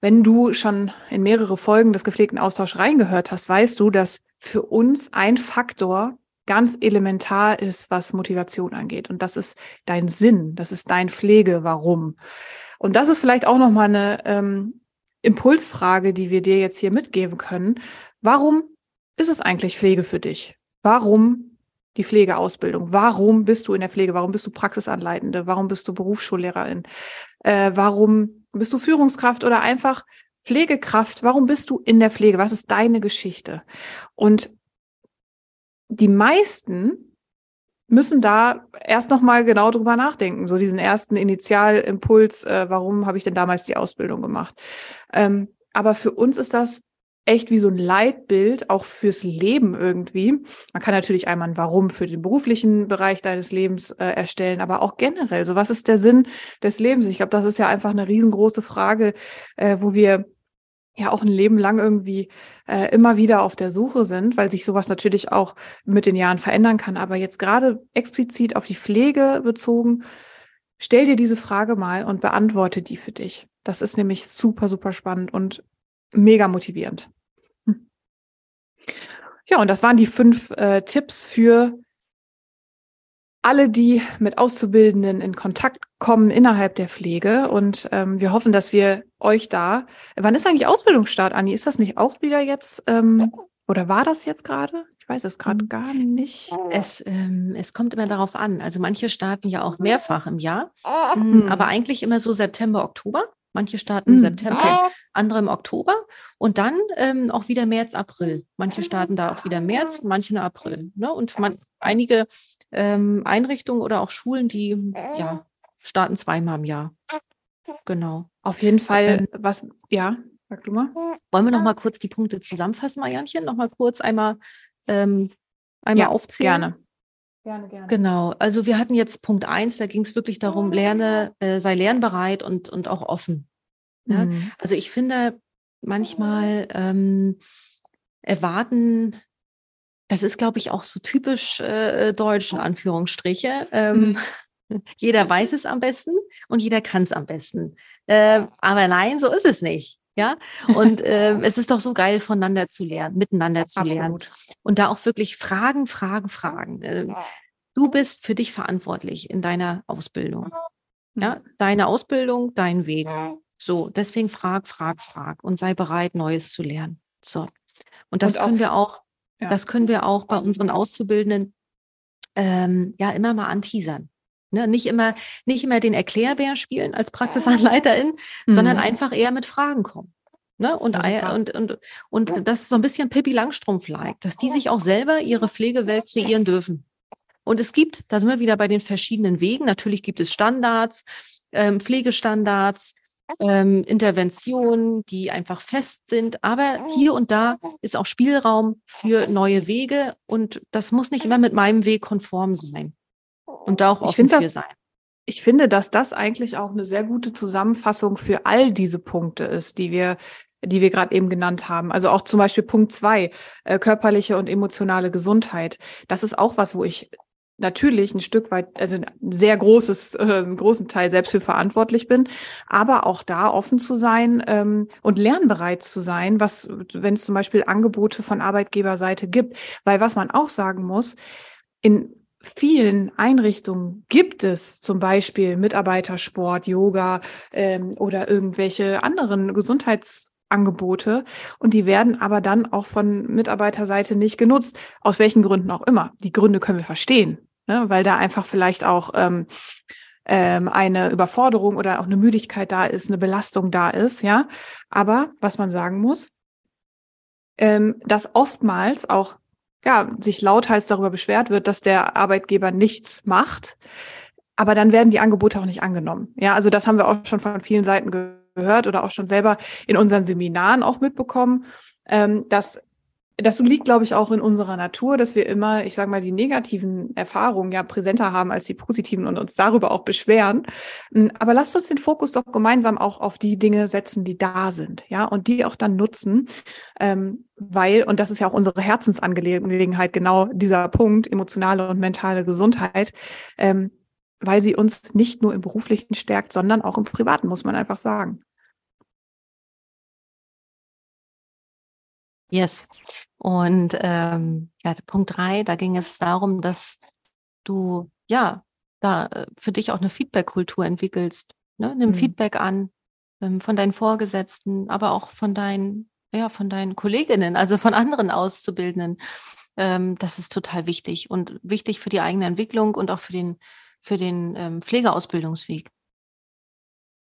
wenn 0.00 0.22
du 0.22 0.52
schon 0.52 0.90
in 1.10 1.22
mehrere 1.22 1.56
Folgen 1.56 1.92
des 1.92 2.04
gepflegten 2.04 2.38
Austausch 2.38 2.76
reingehört 2.76 3.32
hast, 3.32 3.48
weißt 3.48 3.80
du, 3.80 3.90
dass 3.90 4.20
für 4.38 4.62
uns 4.62 5.12
ein 5.12 5.36
Faktor 5.36 6.18
ganz 6.46 6.76
elementar 6.80 7.58
ist, 7.58 7.90
was 7.90 8.12
Motivation 8.12 8.74
angeht. 8.74 9.10
Und 9.10 9.22
das 9.22 9.36
ist 9.36 9.58
dein 9.84 10.08
Sinn, 10.08 10.54
das 10.54 10.72
ist 10.72 10.90
dein 10.90 11.08
Pflege, 11.08 11.64
warum. 11.64 12.16
Und 12.78 12.94
das 12.94 13.08
ist 13.08 13.18
vielleicht 13.18 13.46
auch 13.46 13.58
nochmal 13.58 13.88
eine 13.88 14.24
ähm, 14.24 14.80
Impulsfrage, 15.22 16.12
die 16.12 16.30
wir 16.30 16.42
dir 16.42 16.58
jetzt 16.58 16.78
hier 16.78 16.92
mitgeben 16.92 17.38
können. 17.38 17.80
Warum 18.20 18.62
ist 19.16 19.28
es 19.28 19.40
eigentlich 19.40 19.78
Pflege 19.78 20.04
für 20.04 20.20
dich? 20.20 20.56
Warum 20.82 21.45
die 21.96 22.04
Pflegeausbildung? 22.04 22.92
Warum 22.92 23.44
bist 23.44 23.68
du 23.68 23.74
in 23.74 23.80
der 23.80 23.90
Pflege? 23.90 24.14
Warum 24.14 24.32
bist 24.32 24.46
du 24.46 24.50
Praxisanleitende? 24.50 25.46
Warum 25.46 25.68
bist 25.68 25.88
du 25.88 25.94
Berufsschullehrerin? 25.94 26.84
Äh, 27.40 27.72
warum 27.74 28.46
bist 28.52 28.72
du 28.72 28.78
Führungskraft 28.78 29.44
oder 29.44 29.60
einfach 29.60 30.04
Pflegekraft? 30.44 31.22
Warum 31.22 31.46
bist 31.46 31.70
du 31.70 31.78
in 31.78 32.00
der 32.00 32.10
Pflege? 32.10 32.38
Was 32.38 32.52
ist 32.52 32.70
deine 32.70 33.00
Geschichte? 33.00 33.62
Und 34.14 34.50
die 35.88 36.08
meisten 36.08 37.14
müssen 37.88 38.20
da 38.20 38.66
erst 38.84 39.10
noch 39.10 39.20
mal 39.20 39.44
genau 39.44 39.70
drüber 39.70 39.96
nachdenken, 39.96 40.48
so 40.48 40.58
diesen 40.58 40.78
ersten 40.78 41.16
Initialimpuls, 41.16 42.44
äh, 42.44 42.68
warum 42.68 43.06
habe 43.06 43.16
ich 43.16 43.24
denn 43.24 43.34
damals 43.34 43.64
die 43.64 43.76
Ausbildung 43.76 44.22
gemacht? 44.22 44.60
Ähm, 45.12 45.48
aber 45.72 45.94
für 45.94 46.10
uns 46.10 46.38
ist 46.38 46.54
das 46.54 46.82
echt 47.26 47.50
wie 47.50 47.58
so 47.58 47.68
ein 47.68 47.76
Leitbild, 47.76 48.70
auch 48.70 48.84
fürs 48.84 49.24
Leben 49.24 49.74
irgendwie. 49.74 50.32
Man 50.72 50.82
kann 50.82 50.94
natürlich 50.94 51.28
einmal 51.28 51.48
ein 51.48 51.56
Warum 51.56 51.90
für 51.90 52.06
den 52.06 52.22
beruflichen 52.22 52.86
Bereich 52.88 53.20
deines 53.20 53.52
Lebens 53.52 53.90
äh, 53.90 54.06
erstellen, 54.06 54.60
aber 54.60 54.80
auch 54.80 54.96
generell. 54.96 55.44
So, 55.44 55.56
was 55.56 55.68
ist 55.68 55.88
der 55.88 55.98
Sinn 55.98 56.28
des 56.62 56.78
Lebens? 56.78 57.08
Ich 57.08 57.16
glaube, 57.16 57.30
das 57.30 57.44
ist 57.44 57.58
ja 57.58 57.68
einfach 57.68 57.90
eine 57.90 58.06
riesengroße 58.06 58.62
Frage, 58.62 59.12
äh, 59.56 59.78
wo 59.80 59.92
wir 59.92 60.26
ja 60.94 61.10
auch 61.10 61.22
ein 61.22 61.28
Leben 61.28 61.58
lang 61.58 61.78
irgendwie 61.78 62.30
äh, 62.68 62.94
immer 62.94 63.16
wieder 63.16 63.42
auf 63.42 63.56
der 63.56 63.70
Suche 63.70 64.04
sind, 64.04 64.36
weil 64.36 64.50
sich 64.50 64.64
sowas 64.64 64.88
natürlich 64.88 65.32
auch 65.32 65.56
mit 65.84 66.06
den 66.06 66.16
Jahren 66.16 66.38
verändern 66.38 66.76
kann. 66.78 66.96
Aber 66.96 67.16
jetzt 67.16 67.38
gerade 67.38 67.82
explizit 67.92 68.54
auf 68.54 68.66
die 68.66 68.76
Pflege 68.76 69.42
bezogen, 69.44 70.04
stell 70.78 71.06
dir 71.06 71.16
diese 71.16 71.36
Frage 71.36 71.74
mal 71.74 72.04
und 72.04 72.20
beantworte 72.20 72.82
die 72.82 72.96
für 72.96 73.12
dich. 73.12 73.48
Das 73.64 73.82
ist 73.82 73.96
nämlich 73.96 74.28
super, 74.28 74.68
super 74.68 74.92
spannend 74.92 75.34
und 75.34 75.64
mega 76.12 76.46
motivierend. 76.46 77.10
Ja, 79.48 79.60
und 79.60 79.68
das 79.68 79.82
waren 79.82 79.96
die 79.96 80.06
fünf 80.06 80.50
äh, 80.52 80.82
Tipps 80.82 81.22
für 81.22 81.78
alle, 83.42 83.68
die 83.68 84.02
mit 84.18 84.38
Auszubildenden 84.38 85.20
in 85.20 85.36
Kontakt 85.36 85.84
kommen 86.00 86.30
innerhalb 86.30 86.74
der 86.74 86.88
Pflege. 86.88 87.48
Und 87.48 87.88
ähm, 87.92 88.20
wir 88.20 88.32
hoffen, 88.32 88.50
dass 88.50 88.72
wir 88.72 89.04
euch 89.20 89.48
da. 89.48 89.86
Wann 90.16 90.34
ist 90.34 90.46
eigentlich 90.46 90.66
Ausbildungsstart, 90.66 91.32
Anni? 91.32 91.52
Ist 91.52 91.66
das 91.66 91.78
nicht 91.78 91.96
auch 91.96 92.20
wieder 92.22 92.40
jetzt 92.40 92.82
ähm, 92.88 93.32
oder 93.68 93.88
war 93.88 94.04
das 94.04 94.24
jetzt 94.24 94.42
gerade? 94.42 94.84
Ich 94.98 95.08
weiß 95.08 95.22
es 95.22 95.38
gerade 95.38 95.60
hm. 95.60 95.68
gar 95.68 95.94
nicht. 95.94 96.50
Es, 96.70 97.02
ähm, 97.06 97.54
es 97.56 97.72
kommt 97.72 97.94
immer 97.94 98.08
darauf 98.08 98.34
an. 98.34 98.60
Also 98.60 98.80
manche 98.80 99.08
starten 99.08 99.48
ja 99.48 99.62
auch 99.62 99.78
mehrfach 99.78 100.26
im 100.26 100.40
Jahr, 100.40 100.72
mhm. 101.14 101.46
aber 101.48 101.66
eigentlich 101.66 102.02
immer 102.02 102.18
so 102.18 102.32
September, 102.32 102.82
Oktober. 102.82 103.22
Manche 103.56 103.78
starten 103.78 104.10
im 104.10 104.16
mhm. 104.16 104.20
September, 104.20 104.90
andere 105.14 105.38
im 105.38 105.48
Oktober 105.48 105.94
und 106.36 106.58
dann 106.58 106.78
ähm, 106.98 107.30
auch 107.30 107.48
wieder 107.48 107.64
März, 107.64 107.94
April. 107.94 108.44
Manche 108.58 108.82
starten 108.82 109.16
da 109.16 109.32
auch 109.32 109.46
wieder 109.46 109.62
März, 109.62 110.02
manche 110.02 110.34
im 110.34 110.40
April. 110.40 110.92
Ne? 110.94 111.10
Und 111.10 111.38
man, 111.38 111.58
einige 111.80 112.26
ähm, 112.70 113.22
Einrichtungen 113.24 113.80
oder 113.80 114.02
auch 114.02 114.10
Schulen, 114.10 114.48
die 114.48 114.92
ja, 115.16 115.46
starten 115.78 116.18
zweimal 116.18 116.58
im 116.58 116.64
Jahr. 116.64 116.94
Genau. 117.86 118.28
Auf 118.42 118.62
jeden 118.62 118.78
Fall, 118.78 119.20
ähm, 119.20 119.28
was, 119.32 119.66
ja, 119.88 120.18
sag 120.50 120.62
du 120.64 120.72
mal. 120.72 120.90
Wollen 121.32 121.46
wir 121.46 121.50
noch 121.50 121.62
mal 121.62 121.74
kurz 121.74 121.98
die 121.98 122.08
Punkte 122.08 122.40
zusammenfassen, 122.40 123.00
Marianchen? 123.00 123.46
Noch 123.46 123.56
mal 123.56 123.70
kurz 123.70 124.02
einmal, 124.02 124.36
ähm, 124.86 125.30
einmal 125.80 126.08
ja, 126.08 126.08
aufzählen? 126.10 126.60
Gerne. 126.60 126.85
Gerne, 127.46 127.68
gerne. 127.68 127.86
Genau, 127.86 128.34
also 128.40 128.66
wir 128.66 128.76
hatten 128.76 128.96
jetzt 128.96 129.22
Punkt 129.22 129.44
1, 129.44 129.76
da 129.76 129.86
ging 129.86 130.02
es 130.02 130.16
wirklich 130.16 130.40
darum, 130.40 130.72
lerne, 130.72 131.32
äh, 131.38 131.60
sei 131.60 131.76
lernbereit 131.76 132.42
und, 132.42 132.68
und 132.68 132.88
auch 132.88 133.02
offen. 133.02 133.46
Ja? 134.06 134.24
Mhm. 134.24 134.50
Also 134.58 134.74
ich 134.74 134.90
finde, 134.90 135.40
manchmal 135.80 136.66
ähm, 136.72 137.38
erwarten 138.20 139.14
das 140.08 140.24
ist, 140.24 140.38
glaube 140.38 140.58
ich, 140.58 140.72
auch 140.72 140.82
so 140.82 140.98
typisch 140.98 141.60
äh, 141.60 142.12
deutsch 142.12 142.52
in 142.52 142.58
Anführungsstriche. 142.58 143.68
Ähm, 143.70 144.18
mhm. 144.68 144.82
Jeder 144.96 145.30
weiß 145.30 145.52
es 145.52 145.66
am 145.66 145.78
besten 145.78 146.16
und 146.48 146.60
jeder 146.60 146.80
kann 146.80 147.04
es 147.04 147.12
am 147.12 147.26
besten. 147.26 147.76
Äh, 148.08 148.48
aber 148.58 148.88
nein, 148.88 149.20
so 149.20 149.32
ist 149.32 149.44
es 149.44 149.62
nicht. 149.62 150.00
Ja, 150.18 150.36
und 150.74 151.02
äh, 151.02 151.38
es 151.40 151.58
ist 151.58 151.70
doch 151.70 151.80
so 151.80 151.92
geil, 151.92 152.20
voneinander 152.20 152.68
zu 152.68 152.84
lernen, 152.84 153.18
miteinander 153.18 153.66
zu 153.66 153.80
Absolut. 153.80 153.98
lernen. 153.98 154.18
Und 154.62 154.78
da 154.78 154.88
auch 154.88 155.04
wirklich 155.04 155.36
Fragen, 155.36 155.86
Fragen, 155.86 156.28
Fragen. 156.28 156.80
Äh, 156.80 157.06
du 157.74 157.90
bist 157.90 158.24
für 158.24 158.34
dich 158.34 158.50
verantwortlich 158.50 159.28
in 159.28 159.42
deiner 159.42 159.84
Ausbildung. 159.86 160.50
Ja, 161.14 161.40
deine 161.58 161.86
Ausbildung, 161.86 162.54
dein 162.54 162.86
Weg. 162.86 163.08
So, 163.58 163.90
deswegen 163.90 164.28
frag, 164.28 164.68
frag, 164.68 165.00
frag 165.00 165.42
und 165.44 165.58
sei 165.58 165.74
bereit, 165.74 166.14
Neues 166.14 166.52
zu 166.52 166.62
lernen. 166.62 167.00
So. 167.22 167.48
Und 168.10 168.22
das 168.22 168.36
und 168.36 168.44
können 168.44 168.58
wir 168.58 168.72
auch, 168.72 169.02
ja. 169.40 169.48
das 169.48 169.66
können 169.66 169.88
wir 169.88 170.06
auch 170.06 170.24
bei 170.24 170.38
unseren 170.38 170.70
Auszubildenden 170.70 171.54
ähm, 172.34 172.94
ja 172.98 173.10
immer 173.10 173.34
mal 173.34 173.46
anteasern. 173.46 174.10
Ne, 174.56 174.66
nicht 174.66 174.86
immer, 174.86 175.14
nicht 175.44 175.64
immer 175.64 175.80
den 175.80 175.92
Erklärbär 175.92 176.56
spielen 176.56 176.94
als 176.94 177.10
Praxisanleiterin, 177.10 178.14
mhm. 178.46 178.52
sondern 178.52 178.78
einfach 178.78 179.12
eher 179.12 179.30
mit 179.30 179.44
Fragen 179.44 179.82
kommen. 179.82 180.14
Ne? 180.56 180.78
Und, 180.78 180.96
und, 181.34 181.50
und, 181.50 181.78
und 182.08 182.48
das 182.48 182.62
ist 182.62 182.68
so 182.70 182.74
ein 182.74 182.80
bisschen 182.80 183.10
Pippi 183.10 183.32
Langstrumpf-like, 183.32 184.18
dass 184.20 184.38
die 184.38 184.50
sich 184.50 184.70
auch 184.70 184.80
selber 184.80 185.20
ihre 185.20 185.50
Pflegewelt 185.50 186.10
kreieren 186.10 186.44
dürfen. 186.44 186.86
Und 187.44 187.60
es 187.60 187.74
gibt, 187.74 188.04
da 188.08 188.18
sind 188.18 188.30
wir 188.30 188.40
wieder 188.40 188.56
bei 188.56 188.66
den 188.66 188.80
verschiedenen 188.80 189.40
Wegen. 189.40 189.66
Natürlich 189.66 190.02
gibt 190.02 190.20
es 190.20 190.32
Standards, 190.32 191.04
ähm, 191.52 191.78
Pflegestandards, 191.78 192.94
ähm, 193.38 193.84
Interventionen, 193.84 195.04
die 195.04 195.30
einfach 195.30 195.60
fest 195.60 196.00
sind. 196.06 196.42
Aber 196.42 196.86
hier 196.94 197.12
und 197.12 197.30
da 197.30 197.58
ist 197.82 197.94
auch 197.94 198.06
Spielraum 198.06 198.80
für 198.86 199.26
neue 199.26 199.66
Wege 199.66 200.16
und 200.24 200.62
das 200.70 200.90
muss 200.90 201.10
nicht 201.10 201.26
immer 201.26 201.38
mit 201.38 201.52
meinem 201.52 201.84
Weg 201.84 202.00
konform 202.00 202.56
sein. 202.56 202.95
Und 203.46 203.80
da 203.80 203.90
auch 203.90 204.02
offen 204.02 204.28
für 204.28 204.50
sein. 204.50 204.64
Ich 205.24 205.42
finde, 205.42 205.68
dass 205.68 205.90
das 205.90 206.12
eigentlich 206.12 206.56
auch 206.56 206.70
eine 206.70 206.84
sehr 206.84 207.02
gute 207.02 207.32
Zusammenfassung 207.32 208.16
für 208.16 208.46
all 208.46 208.72
diese 208.72 209.00
Punkte 209.00 209.44
ist, 209.44 209.78
die 209.78 209.90
wir 209.90 210.18
die 210.64 210.80
wir 210.80 210.90
gerade 210.90 211.14
eben 211.14 211.28
genannt 211.28 211.68
haben. 211.68 211.92
Also 211.92 212.10
auch 212.10 212.22
zum 212.22 212.38
Beispiel 212.38 212.64
Punkt 212.64 212.92
zwei, 212.92 213.30
äh, 213.64 213.78
körperliche 213.78 214.36
und 214.36 214.48
emotionale 214.48 215.10
Gesundheit. 215.10 215.78
Das 216.08 216.22
ist 216.22 216.38
auch 216.38 216.56
was, 216.56 216.74
wo 216.74 216.82
ich 216.82 217.10
natürlich 217.58 218.14
ein 218.14 218.20
Stück 218.20 218.50
weit, 218.50 218.78
also 218.78 218.96
ein 218.96 219.06
sehr 219.30 219.56
großes, 219.56 220.14
äh, 220.18 220.22
einen 220.22 220.56
großen 220.56 220.88
Teil 220.88 221.10
selbst 221.10 221.30
für 221.30 221.40
verantwortlich 221.40 222.08
bin, 222.08 222.28
aber 222.66 223.06
auch 223.06 223.22
da 223.22 223.48
offen 223.48 223.78
zu 223.78 223.96
sein 223.96 224.42
ähm, 224.46 224.88
und 225.02 225.18
lernbereit 225.18 225.82
zu 225.82 226.00
sein, 226.00 226.40
was, 226.40 226.68
wenn 226.92 227.14
es 227.14 227.24
zum 227.24 227.34
Beispiel 227.34 227.64
Angebote 227.66 228.22
von 228.22 228.40
Arbeitgeberseite 228.40 229.28
gibt. 229.28 229.56
Weil 229.84 230.00
was 230.00 230.16
man 230.16 230.30
auch 230.30 230.48
sagen 230.48 230.84
muss, 230.84 231.16
in 231.80 232.25
vielen 232.46 233.16
Einrichtungen 233.18 234.04
gibt 234.08 234.44
es 234.44 234.80
zum 234.80 234.98
Beispiel 234.98 235.56
Mitarbeitersport, 235.56 236.66
Yoga 236.66 237.20
ähm, 237.52 237.92
oder 237.98 238.28
irgendwelche 238.28 239.02
anderen 239.02 239.54
Gesundheitsangebote 239.54 241.24
und 241.58 241.74
die 241.74 241.86
werden 241.86 242.20
aber 242.20 242.40
dann 242.40 242.72
auch 242.72 242.86
von 242.86 243.26
Mitarbeiterseite 243.26 244.16
nicht 244.16 244.38
genutzt, 244.38 244.78
aus 245.00 245.18
welchen 245.18 245.42
Gründen 245.42 245.70
auch 245.70 245.82
immer. 245.82 246.12
Die 246.18 246.32
Gründe 246.32 246.60
können 246.60 246.78
wir 246.78 246.84
verstehen 246.84 247.46
ne? 247.66 247.88
weil 247.88 248.02
da 248.02 248.16
einfach 248.16 248.44
vielleicht 248.44 248.84
auch 248.84 249.10
ähm, 249.14 249.46
ähm, 250.24 250.68
eine 250.68 251.10
Überforderung 251.10 251.76
oder 251.76 252.00
auch 252.00 252.06
eine 252.06 252.16
Müdigkeit 252.16 252.72
da 252.72 252.86
ist, 252.86 253.08
eine 253.08 253.18
Belastung 253.18 253.70
da 253.70 253.90
ist, 253.90 254.22
ja. 254.22 254.48
Aber 254.88 255.30
was 255.40 255.58
man 255.58 255.70
sagen 255.70 256.00
muss, 256.00 256.32
ähm, 257.58 257.96
dass 258.04 258.34
oftmals 258.34 259.08
auch 259.08 259.36
ja, 259.86 260.10
sich 260.18 260.42
lauthals 260.42 260.88
darüber 260.88 261.10
beschwert 261.10 261.48
wird, 261.48 261.68
dass 261.68 261.80
der 261.80 262.16
Arbeitgeber 262.16 262.72
nichts 262.72 263.24
macht. 263.24 263.78
Aber 264.56 264.74
dann 264.74 264.90
werden 264.90 265.12
die 265.12 265.20
Angebote 265.20 265.60
auch 265.60 265.64
nicht 265.64 265.80
angenommen. 265.80 266.34
Ja, 266.34 266.54
also 266.54 266.70
das 266.70 266.88
haben 266.88 266.98
wir 266.98 267.06
auch 267.06 267.24
schon 267.24 267.38
von 267.38 267.60
vielen 267.60 267.84
Seiten 267.84 268.10
gehört 268.10 268.88
oder 268.88 269.04
auch 269.04 269.10
schon 269.10 269.28
selber 269.28 269.58
in 269.86 269.96
unseren 269.96 270.24
Seminaren 270.24 270.82
auch 270.82 271.00
mitbekommen, 271.00 271.66
ähm, 272.08 272.48
dass 272.48 272.82
das 273.38 273.58
liegt, 273.58 273.84
glaube 273.84 274.02
ich, 274.02 274.14
auch 274.14 274.30
in 274.30 274.40
unserer 274.40 274.78
Natur, 274.78 275.18
dass 275.18 275.34
wir 275.34 275.46
immer, 275.46 275.84
ich 275.84 275.94
sage 275.94 276.10
mal, 276.10 276.22
die 276.22 276.32
negativen 276.32 277.14
Erfahrungen 277.16 277.70
ja 277.70 277.82
präsenter 277.82 278.32
haben 278.32 278.50
als 278.50 278.64
die 278.64 278.72
positiven 278.72 279.26
und 279.26 279.38
uns 279.38 279.54
darüber 279.54 279.90
auch 279.90 280.04
beschweren. 280.04 280.62
Hm, 281.12 281.30
aber 281.38 281.52
lasst 281.52 281.76
uns 281.76 281.86
den 281.88 281.98
Fokus 281.98 282.32
doch 282.32 282.44
gemeinsam 282.50 282.96
auch 282.96 283.20
auf 283.20 283.36
die 283.36 283.58
Dinge 283.58 283.88
setzen, 283.88 284.24
die 284.24 284.38
da 284.38 284.72
sind, 284.72 285.04
ja, 285.08 285.24
und 285.24 285.48
die 285.48 285.66
auch 285.66 285.76
dann 285.76 285.96
nutzen, 285.96 286.48
ähm, 286.98 287.44
weil, 287.56 288.04
und 288.04 288.20
das 288.20 288.30
ist 288.30 288.38
ja 288.38 288.48
auch 288.48 288.54
unsere 288.54 288.80
Herzensangelegenheit, 288.80 290.14
genau 290.14 290.46
dieser 290.52 290.88
Punkt, 290.88 291.30
emotionale 291.30 291.88
und 291.88 291.98
mentale 291.98 292.42
Gesundheit, 292.44 293.12
ähm, 293.58 293.90
weil 294.40 294.62
sie 294.62 294.76
uns 294.76 295.14
nicht 295.14 295.42
nur 295.42 295.52
im 295.52 295.60
beruflichen 295.60 296.14
stärkt, 296.14 296.54
sondern 296.54 296.80
auch 296.80 296.96
im 296.96 297.04
privaten, 297.04 297.48
muss 297.48 297.64
man 297.64 297.76
einfach 297.76 297.98
sagen. 297.98 298.40
Yes. 302.50 302.86
Und 303.38 303.96
ähm, 304.00 304.70
ja, 304.84 304.94
Punkt 305.06 305.36
drei, 305.36 305.62
da 305.62 305.76
ging 305.76 305.96
es 305.96 306.18
darum, 306.18 306.60
dass 306.60 306.98
du 307.64 308.10
ja 308.28 308.64
da 309.00 309.26
äh, 309.26 309.46
für 309.58 309.72
dich 309.72 309.90
auch 309.90 310.00
eine 310.00 310.10
Feedback-Kultur 310.10 310.84
entwickelst. 310.84 311.54
Ne? 311.78 311.94
Nimm 311.96 312.10
mhm. 312.10 312.14
Feedback 312.14 312.56
an 312.56 312.90
ähm, 313.40 313.60
von 313.60 313.76
deinen 313.76 313.92
Vorgesetzten, 313.92 314.88
aber 314.88 315.10
auch 315.10 315.30
von 315.30 315.54
deinen, 315.54 316.08
ja, 316.32 316.48
von 316.48 316.70
deinen 316.70 316.96
Kolleginnen, 316.96 317.56
also 317.56 317.78
von 317.78 317.94
anderen 317.94 318.30
Auszubildenden. 318.30 319.18
Ähm, 319.76 320.16
das 320.18 320.38
ist 320.38 320.52
total 320.52 320.86
wichtig 320.86 321.30
und 321.30 321.58
wichtig 321.62 322.00
für 322.00 322.08
die 322.08 322.20
eigene 322.20 322.46
Entwicklung 322.46 322.94
und 322.94 323.10
auch 323.10 323.20
für 323.20 323.32
den, 323.32 323.58
für 324.00 324.16
den 324.16 324.54
ähm, 324.56 324.82
Pflegeausbildungsweg. 324.82 325.90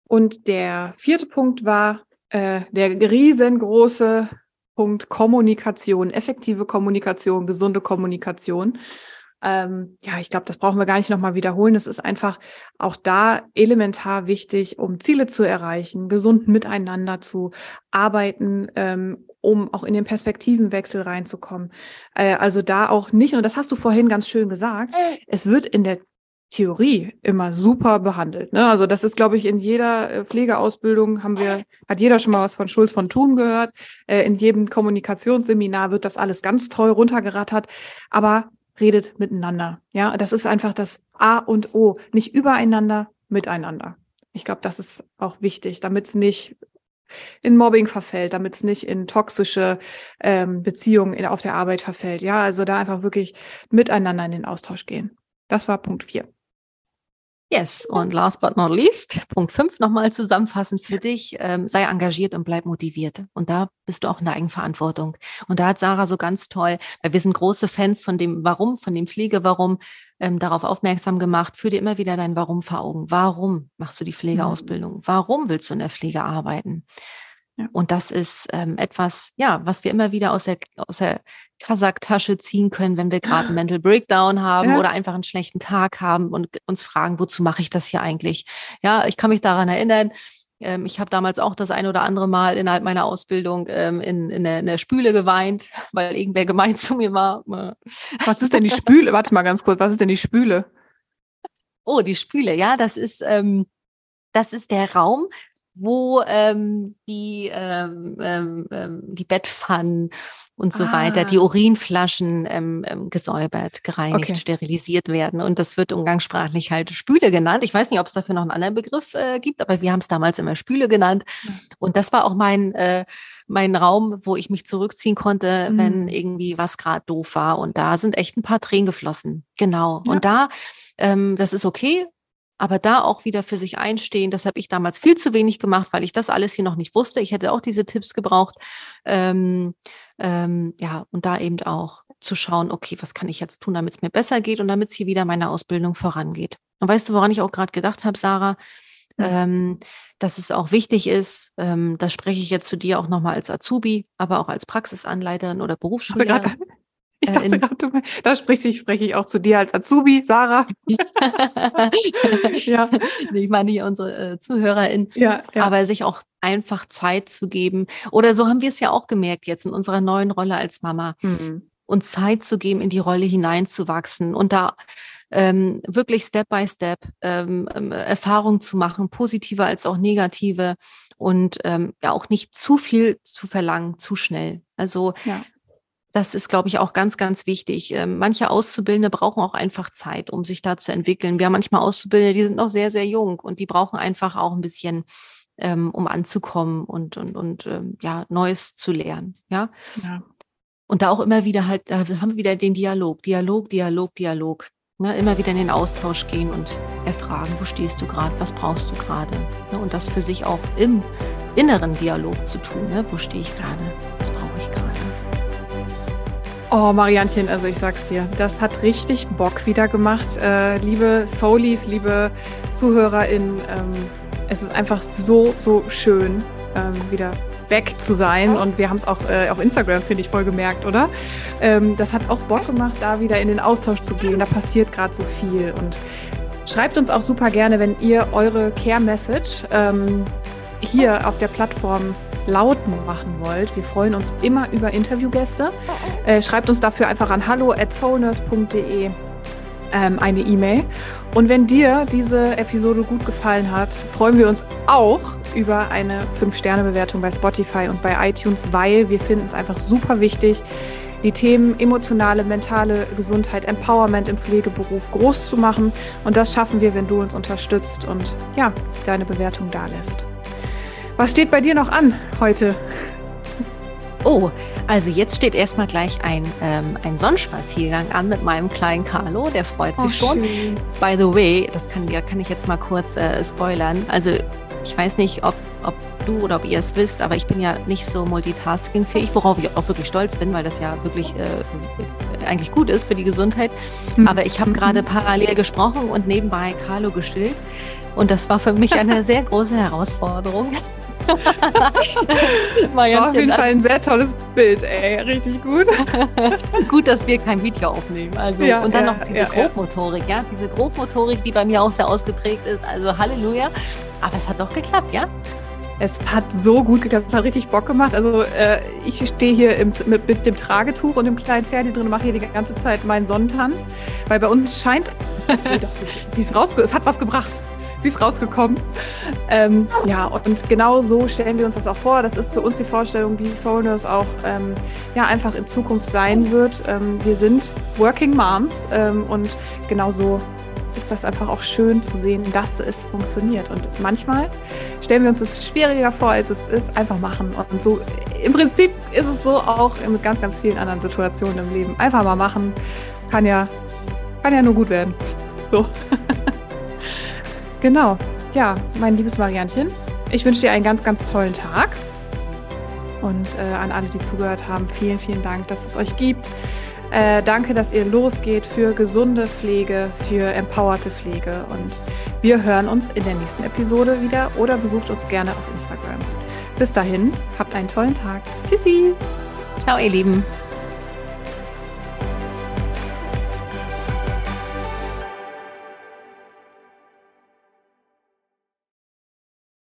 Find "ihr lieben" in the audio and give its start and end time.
379.97-380.43